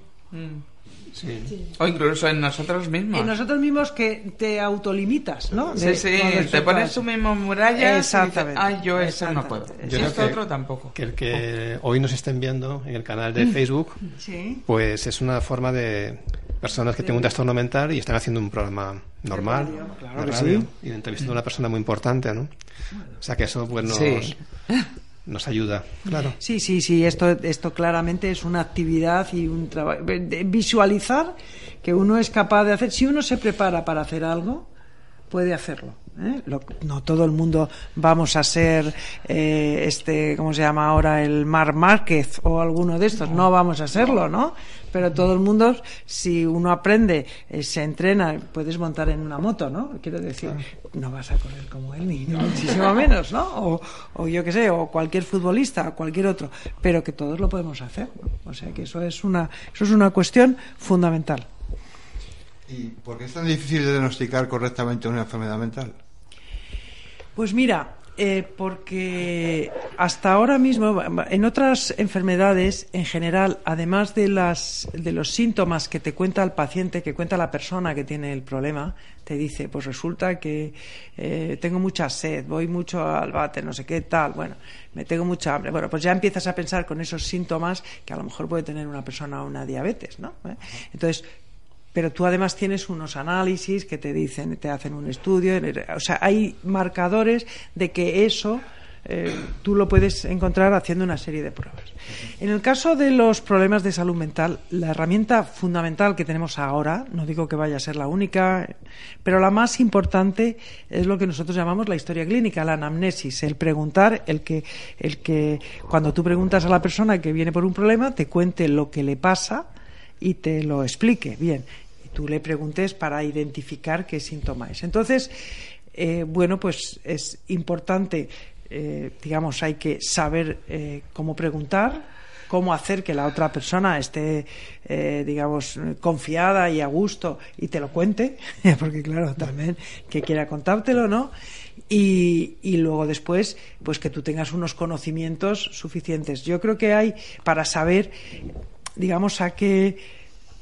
[1.79, 3.19] O incluso en nosotros mismos.
[3.21, 5.75] En nosotros mismos que te autolimitas, ¿no?
[5.77, 6.19] Sí, De- sí,
[6.51, 7.03] te pones eso.
[7.03, 8.59] mismo dices, Exactamente.
[8.61, 9.63] ay, yo eso no puedo.
[9.63, 9.95] Exactamente.
[9.95, 10.93] Y creo esto que- otro tampoco.
[10.93, 14.61] Que el que hoy nos estén viendo en el canal de Facebook, Sí.
[14.65, 16.19] pues es una forma de
[16.61, 20.31] personas que tienen un trastorno mental y están haciendo un programa normal radio, claro de
[20.31, 20.67] radio, sí.
[20.83, 22.41] y entrevistando a una persona muy importante, ¿no?
[22.41, 24.35] O sea que eso pues nos, Sí.
[25.27, 26.33] Nos ayuda, claro.
[26.39, 30.01] Sí, sí, sí, esto, esto claramente es una actividad y un trabajo.
[30.03, 31.35] de Visualizar
[31.83, 34.67] que uno es capaz de hacer, si uno se prepara para hacer algo,
[35.29, 35.93] puede hacerlo.
[36.19, 36.41] ¿eh?
[36.45, 38.93] Lo- no todo el mundo vamos a ser,
[39.27, 41.21] eh, este, ¿cómo se llama ahora?
[41.23, 44.55] El Mar Márquez o alguno de estos, no vamos a serlo, ¿no?
[44.97, 45.75] Pero todo el mundo,
[46.07, 49.91] si uno aprende, eh, se entrena, puedes montar en una moto, ¿no?
[50.01, 50.49] Quiero decir,
[50.93, 53.43] no vas a correr como él, ni, ni muchísimo menos, ¿no?
[53.43, 53.81] O,
[54.15, 56.49] o yo qué sé, o cualquier futbolista, o cualquier otro,
[56.81, 58.49] pero que todos lo podemos hacer, ¿no?
[58.49, 61.45] O sea que eso es una, eso es una cuestión fundamental.
[62.67, 65.93] ¿Y por qué es tan difícil de diagnosticar correctamente una enfermedad mental?
[67.35, 74.87] Pues mira, eh, porque hasta ahora mismo, en otras enfermedades, en general, además de, las,
[74.91, 78.41] de los síntomas que te cuenta el paciente, que cuenta la persona que tiene el
[78.41, 80.73] problema, te dice, pues resulta que
[81.17, 84.55] eh, tengo mucha sed, voy mucho al váter, no sé qué, tal, bueno,
[84.93, 85.69] me tengo mucha hambre.
[85.69, 88.87] Bueno, pues ya empiezas a pensar con esos síntomas que a lo mejor puede tener
[88.87, 90.33] una persona una diabetes, ¿no?
[90.45, 90.55] ¿Eh?
[90.93, 91.23] Entonces,
[91.97, 95.59] pero tú además tienes unos análisis que te dicen, te hacen un estudio,
[95.95, 98.61] o sea, hay marcadores de que eso
[99.03, 101.81] eh, tú lo puedes encontrar haciendo una serie de pruebas.
[102.39, 107.03] En el caso de los problemas de salud mental, la herramienta fundamental que tenemos ahora,
[107.11, 108.69] no digo que vaya a ser la única,
[109.23, 110.57] pero la más importante
[110.91, 114.63] es lo que nosotros llamamos la historia clínica, la anamnesis, el preguntar, el que,
[114.99, 118.67] el que cuando tú preguntas a la persona que viene por un problema, te cuente
[118.67, 119.69] lo que le pasa
[120.19, 121.63] y te lo explique bien.
[122.17, 124.81] Tú le preguntes para identificar qué síntoma es.
[124.81, 125.29] Entonces,
[125.93, 128.27] eh, bueno, pues es importante,
[128.71, 132.07] eh, digamos, hay que saber eh, cómo preguntar,
[132.47, 134.47] cómo hacer que la otra persona esté,
[135.27, 138.37] digamos, confiada y a gusto y te lo cuente,
[138.79, 139.77] porque claro, también
[140.09, 141.29] que quiera contártelo, ¿no?
[141.87, 146.41] y, y luego después, pues que tú tengas unos conocimientos suficientes.
[146.41, 147.13] Yo creo que hay
[147.43, 148.09] para saber,
[148.95, 149.97] digamos, a qué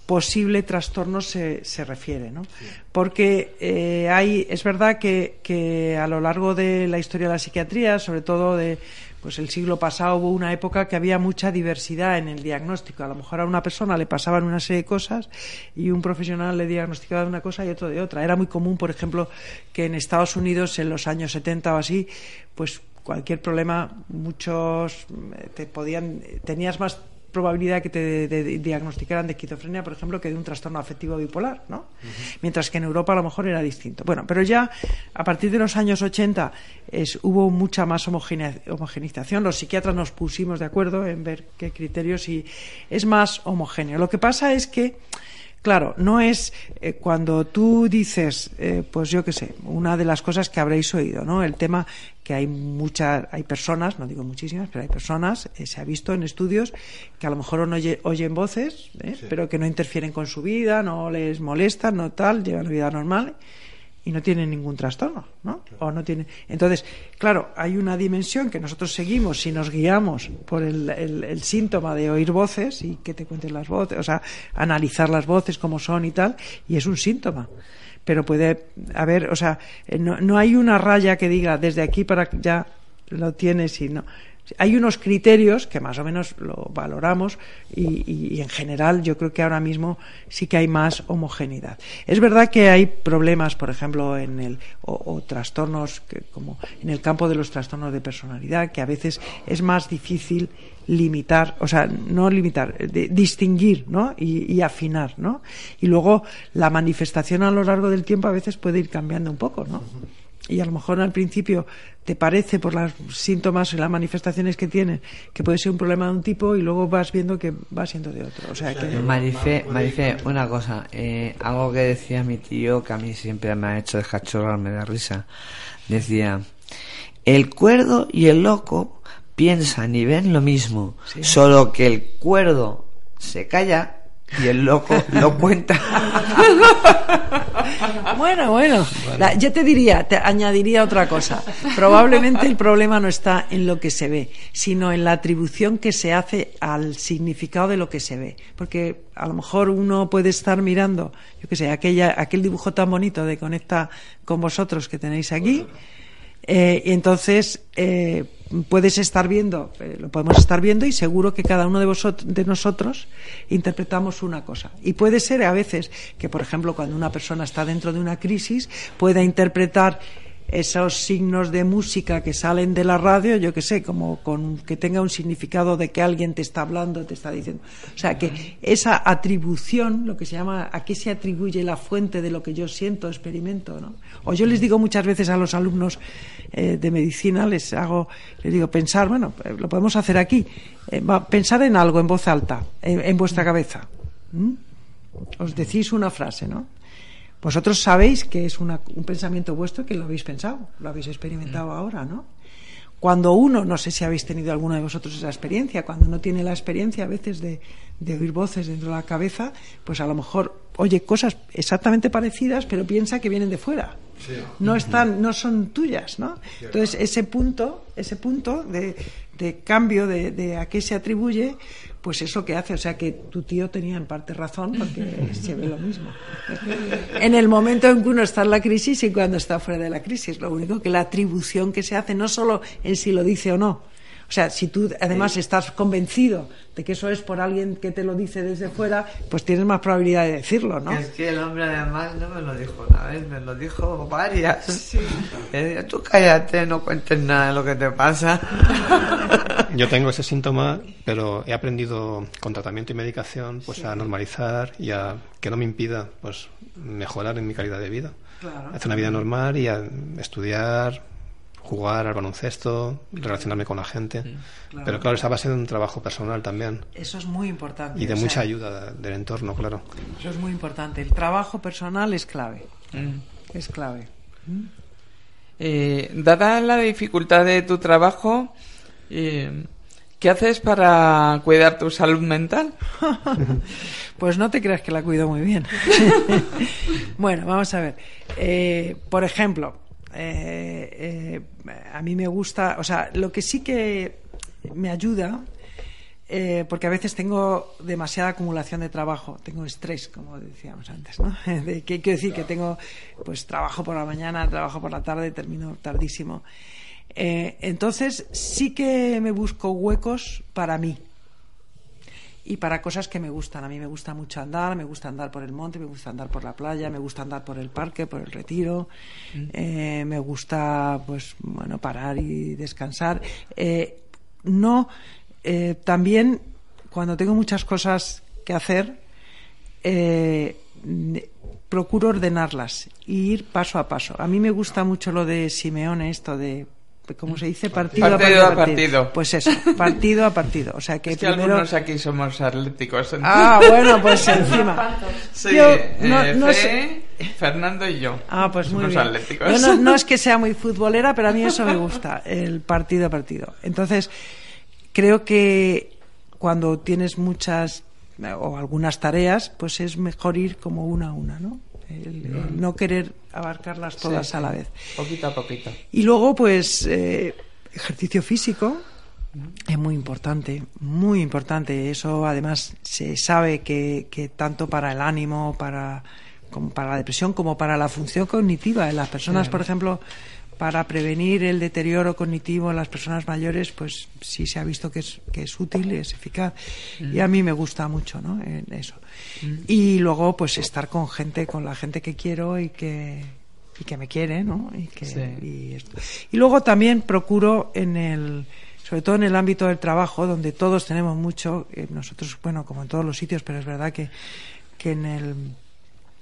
[0.06, 2.44] posible trastorno se, se refiere, ¿no?
[2.92, 7.40] Porque eh, hay, es verdad que, que a lo largo de la historia de la
[7.40, 8.78] psiquiatría, sobre todo de
[9.26, 13.04] pues el siglo pasado hubo una época que había mucha diversidad en el diagnóstico.
[13.04, 15.32] A lo mejor a una persona le pasaban una serie de cosas
[15.76, 18.24] y un profesional le diagnosticaba de una cosa y otro de otra.
[18.24, 19.28] Era muy común, por ejemplo,
[19.74, 22.08] que en Estados Unidos en los años 70 o así,
[22.54, 27.00] pues cualquier problema, muchos eh, te podían, tenías más
[27.36, 31.18] probabilidad que te de- de- diagnosticaran de esquizofrenia, por ejemplo, que de un trastorno afectivo
[31.18, 31.86] bipolar, ¿no?
[32.42, 34.04] Mientras que en Europa a lo mejor era distinto.
[34.06, 34.72] Bueno, pero ya
[35.14, 36.52] a partir de los años 80
[36.90, 39.44] es, hubo mucha más homogenización.
[39.44, 42.46] Los psiquiatras nos pusimos de acuerdo en ver qué criterios y
[42.90, 44.00] es más homogéneo.
[44.00, 44.96] Lo que pasa es que
[45.66, 50.22] Claro, no es eh, cuando tú dices, eh, pues yo qué sé, una de las
[50.22, 51.42] cosas que habréis oído, ¿no?
[51.42, 51.88] El tema
[52.24, 56.14] que hay muchas, hay personas, no digo muchísimas, pero hay personas, eh, se ha visto
[56.14, 56.72] en estudios
[57.18, 59.16] que a lo mejor no oye- oyen voces, ¿eh?
[59.28, 62.92] pero que no interfieren con su vida, no les molestan, no tal, llevan la vida
[62.92, 63.34] normal
[64.06, 65.62] y no tienen ningún trastorno, ¿no?
[65.80, 66.28] O no tiene.
[66.48, 66.86] Entonces,
[67.18, 71.96] claro, hay una dimensión que nosotros seguimos si nos guiamos por el, el- el síntoma
[71.96, 74.22] de oír voces y que te cuenten las voces, o sea,
[74.54, 76.36] analizar las voces como son y tal,
[76.68, 77.50] y es un síntoma.
[78.04, 82.04] Pero puede haber, o sea, eh, no, no hay una raya que diga desde aquí
[82.04, 82.68] para ya
[83.10, 84.06] lo tienes y no.
[84.58, 87.38] Hay unos criterios que más o menos lo valoramos
[87.74, 89.98] y, en general yo creo que ahora mismo
[90.30, 91.80] sí que hay más homogeneidad.
[92.06, 97.02] Es verdad que hay problemas, por ejemplo, en el o, trastornos que, como en el
[97.02, 100.50] campo de los trastornos de personalidad que a veces es más difícil
[100.88, 102.78] limitar, o sea, no limitar,
[103.10, 104.14] distinguir, ¿no?
[104.18, 105.42] Y afinar, ¿no?
[105.82, 106.24] Y luego
[106.54, 109.82] la manifestación a lo largo del tiempo a veces puede ir cambiando un poco, ¿no?
[110.48, 111.66] Y a lo mejor al principio
[112.04, 115.02] te parece por los síntomas y las manifestaciones que tiene
[115.34, 118.12] que puede ser un problema de un tipo y luego vas viendo que va siendo
[118.12, 118.52] de otro.
[118.52, 122.98] O sea que Marife, Marife, una cosa, eh, algo que decía mi tío que a
[122.98, 125.26] mí siempre me ha hecho descachorrarme de risa.
[125.88, 126.42] Decía,
[127.26, 129.02] el cuerdo y el loco
[129.36, 132.86] piensan y ven lo mismo, solo que el cuerdo
[133.18, 134.05] se calla
[134.44, 135.80] y el loco lo cuenta.
[138.18, 138.86] Bueno, bueno,
[139.18, 141.44] La- yo te diría, te añadiría otra cosa.
[141.76, 145.92] Probablemente el problema no está en lo que se ve, sino en la atribución que
[145.92, 148.36] se hace al significado de lo que se ve.
[148.56, 151.12] Porque a lo mejor uno puede estar mirando,
[151.42, 153.90] yo qué sé, aquella, aquel dibujo tan bonito de Conecta
[154.24, 155.66] con vosotros que tenéis aquí.
[156.48, 158.26] Eh, y entonces eh,
[158.70, 162.34] puedes estar viendo, eh, lo podemos estar viendo y seguro que cada uno de vosotros,
[162.34, 163.08] de nosotros
[163.50, 164.72] interpretamos una cosa.
[164.84, 168.20] Y puede ser a veces que, por ejemplo, cuando una persona está dentro de una
[168.20, 170.00] crisis, pueda interpretar
[170.48, 174.78] esos signos de música que salen de la radio, yo que sé, como con que
[174.78, 177.64] tenga un significado de que alguien te está hablando, te está diciendo.
[177.94, 182.22] O sea, que esa atribución, lo que se llama, a qué se atribuye la fuente
[182.22, 183.96] de lo que yo siento, experimento, ¿no?
[184.24, 186.00] O yo les digo muchas veces a los alumnos
[186.52, 188.08] eh, de medicina, les hago,
[188.44, 190.46] les digo, pensar, bueno, eh, lo podemos hacer aquí,
[190.92, 193.88] eh, pensar en algo en voz alta, en, vuestra cabeza.
[195.40, 196.68] Os decís una frase, ¿no?
[197.46, 201.70] Vosotros sabéis que es una- un pensamiento vuestro que lo habéis pensado, lo habéis experimentado
[201.72, 202.26] ahora, ¿no?
[203.00, 206.42] Cuando uno, no sé si habéis tenido alguno de vosotros esa experiencia, cuando uno tiene
[206.44, 207.62] la experiencia a veces de,
[208.00, 212.66] de oír voces dentro de la cabeza, pues a lo mejor oye cosas exactamente parecidas,
[212.66, 213.96] pero piensa que vienen de fuera.
[214.60, 216.40] No están, no son tuyas, ¿no?
[216.68, 218.96] Entonces ese punto, ese punto de,
[219.38, 221.56] de cambio de, de a qué se atribuye,
[222.02, 222.76] pues es lo que hace.
[222.76, 226.12] O sea que tu tío tenía en parte razón porque se ve lo mismo.
[227.20, 229.90] En el momento en que uno está en la crisis y cuando está fuera de
[229.90, 230.40] la crisis.
[230.40, 233.58] Lo único que la atribución que se hace no solo en si lo dice o
[233.58, 233.95] no.
[234.28, 238.04] O sea, si tú además estás convencido de que eso es por alguien que te
[238.04, 240.92] lo dice desde fuera, pues tienes más probabilidad de decirlo, ¿no?
[240.92, 244.92] Es que el hombre además no me lo dijo una vez, me lo dijo varias.
[245.52, 248.42] Digo, Tú cállate, no cuentes nada de lo que te pasa.
[249.76, 254.92] Yo tengo ese síntoma, pero he aprendido con tratamiento y medicación pues a normalizar y
[254.92, 258.12] a que no me impida pues mejorar en mi calidad de vida.
[258.40, 258.70] Claro.
[258.74, 259.84] Hacer una vida normal y a
[260.18, 261.02] estudiar,
[261.66, 264.22] jugar al baloncesto, relacionarme con la gente.
[264.70, 264.86] claro.
[264.86, 268.02] Pero claro, es a base de un trabajo personal también Eso es muy importante.
[268.02, 269.82] y de o sea, mucha ayuda del entorno, claro.
[270.20, 271.02] Eso es muy importante.
[271.02, 272.66] El trabajo personal es clave.
[273.54, 274.08] Es clave.
[275.60, 278.54] Eh, dada la dificultad de tu trabajo,
[279.10, 279.64] eh,
[280.20, 282.74] ¿qué haces para cuidar tu salud mental?
[284.18, 285.66] Pues no te creas que la cuido muy bien.
[287.18, 287.96] bueno, vamos a ver.
[288.38, 289.76] Eh, por ejemplo,
[290.16, 294.18] Eh, eh, a mí me gusta, o sea, lo que sí que
[294.74, 295.44] me ayuda,
[296.28, 301.36] eh, porque a veces tengo demasiada acumulación de trabajo, tengo estrés, como decíamos antes, ¿no?
[301.46, 302.34] De, ¿Qué quiero decir?
[302.34, 302.78] Que tengo,
[303.24, 306.44] pues, trabajo por la mañana, trabajo por la tarde, termino tardísimo.
[307.14, 310.98] Eh, entonces, sí que me busco huecos para mí
[312.46, 313.64] y para cosas que me gustan.
[313.64, 316.30] A mí me gusta mucho andar, me gusta andar por el monte, me gusta andar
[316.30, 318.88] por la playa, me gusta andar por el parque, por el retiro,
[319.52, 323.20] eh, me gusta, pues, bueno, parar y descansar.
[323.56, 324.04] Eh,
[324.44, 324.88] no,
[325.44, 326.40] eh, también
[326.92, 329.04] cuando tengo muchas cosas que hacer,
[331.70, 334.16] procuro ordenarlas y ir paso a paso.
[334.18, 336.68] A mí me gusta mucho lo de Simeone, esto de,
[337.14, 337.70] ¿cómo se dice?
[337.70, 338.66] Partido, Partido a a partido.
[338.66, 339.14] partido.
[339.14, 340.74] Pues eso, partido a partido.
[340.76, 341.54] O sea que Es que primero...
[341.54, 343.14] algunos aquí somos atléticos.
[343.14, 344.98] entonces- Ah, bueno, pues encima.
[345.34, 346.48] Sí, Yo eh, no-
[347.38, 348.20] Fernando y yo.
[348.30, 349.08] Ah, pues muy somos bien.
[349.08, 349.62] atléticos.
[349.62, 353.06] No, no es que sea muy futbolera, pero a mí eso me gusta, el partido
[353.06, 353.54] a partido.
[353.64, 354.10] Entonces,
[354.94, 355.98] creo que
[356.38, 357.84] cuando tienes muchas
[358.22, 361.60] eh, o algunas tareas, pues es mejor ir como una a una, ¿no?
[361.90, 364.68] El, el no querer abarcarlas todas Sí, a la vez.
[364.96, 365.72] Poquito a poquito.
[365.92, 367.36] Y luego, pues, eh,
[367.74, 368.78] ejercicio físico
[369.68, 371.92] es muy importante, muy importante.
[371.92, 376.04] Eso, además, se sabe que, que tanto para el ánimo, para,
[376.50, 378.90] como para la depresión, como para la función cognitiva.
[378.90, 379.52] En las personas, Claro.
[379.52, 380.00] por ejemplo,
[380.58, 385.00] para prevenir el deterioro cognitivo en las personas mayores, pues sí se ha visto que
[385.00, 386.54] es, que es útil, es eficaz.
[387.02, 388.42] Y a mí me gusta mucho, ¿no?
[388.42, 388.96] En eso.
[389.68, 393.24] Y luego, pues estar con gente, con la gente que quiero y que,
[393.80, 394.72] y que me quiere, ¿no?
[394.78, 395.20] Y, que, Sí.
[395.42, 395.98] y, esto.
[396.32, 398.46] y luego también procuro en el,
[398.84, 402.82] sobre todo en el ámbito del trabajo, donde todos tenemos mucho, eh, nosotros, bueno, como
[402.84, 404.10] en todos los sitios, pero es verdad que,
[404.78, 405.36] que en el,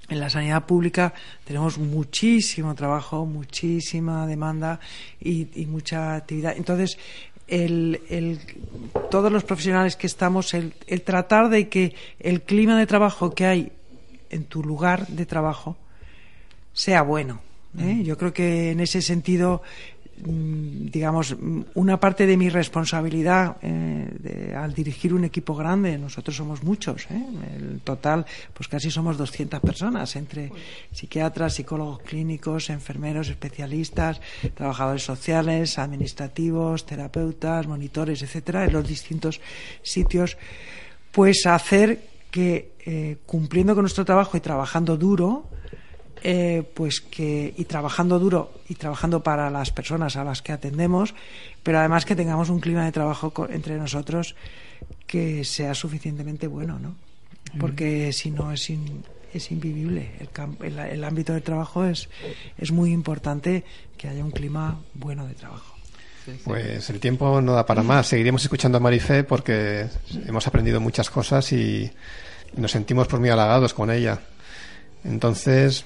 [0.08, 1.14] en la sanidad pública
[1.44, 4.80] tenemos muchísimo trabajo, muchísima demanda
[5.20, 6.54] y, y mucha actividad.
[6.56, 6.98] Entonces,
[7.48, 8.40] el, el-
[9.10, 13.46] todos los profesionales que estamos, el, el tratar de que el clima de trabajo que
[13.46, 13.72] hay
[14.30, 15.76] en tu lugar de trabajo
[16.72, 17.40] sea bueno.
[17.78, 18.02] ¿eh?
[18.04, 24.54] Yo creo que en ese sentido, mm, digamos, mm, una parte de mi responsabilidad eh,
[24.56, 27.24] al dirigir un equipo grande, nosotros somos muchos, ¿eh?
[27.56, 30.52] el total, pues casi somos 200 personas, entre
[30.92, 34.20] psiquiatras, psicólogos clínicos, enfermeros, especialistas,
[34.54, 39.40] trabajadores sociales, administrativos, terapeutas, monitores, etcétera, en los distintos
[39.82, 40.36] sitios,
[41.10, 45.48] pues hacer que eh, cumpliendo con nuestro trabajo y trabajando duro,
[46.24, 51.14] eh, pues que y trabajando duro y trabajando para las personas a las que atendemos,
[51.62, 54.34] pero además que tengamos un clima de trabajo co- entre nosotros
[55.06, 56.96] que sea suficientemente bueno, ¿no?
[57.60, 60.12] Porque si no es in- es invivible.
[60.18, 62.08] El, cam- el, el ámbito del trabajo es
[62.58, 63.62] es muy importante
[63.98, 65.74] que haya un clima bueno de trabajo.
[66.42, 68.06] Pues el tiempo no da para más.
[68.06, 69.86] Seguiremos escuchando a Marifé porque
[70.26, 71.90] hemos aprendido muchas cosas y
[72.56, 74.20] nos sentimos por muy halagados con ella.
[75.04, 75.84] Entonces,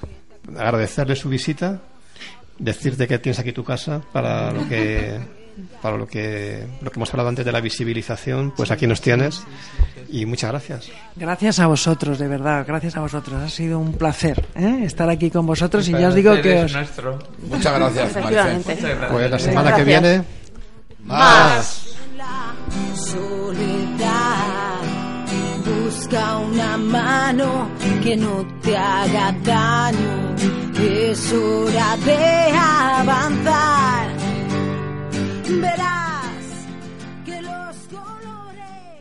[0.56, 1.80] agradecerle su visita,
[2.58, 5.18] decirte que tienes aquí tu casa para lo que
[5.82, 9.42] para lo que lo que hemos hablado antes de la visibilización, pues aquí nos tienes
[10.08, 10.90] y muchas gracias.
[11.16, 13.42] Gracias a vosotros, de verdad, gracias a vosotros.
[13.42, 14.82] Ha sido un placer ¿eh?
[14.84, 16.72] estar aquí con vosotros y ya os digo que es os...
[16.74, 17.18] nuestro.
[17.48, 18.16] Muchas gracias.
[18.16, 18.32] Muchas
[18.64, 19.10] gracias.
[19.10, 20.24] Pues la semana que viene
[21.04, 21.96] Más.
[25.98, 27.68] Busca una mano
[28.04, 30.36] que no te haga daño.
[30.80, 34.06] Es hora de avanzar.
[35.60, 36.44] Verás
[37.26, 39.00] que los colores.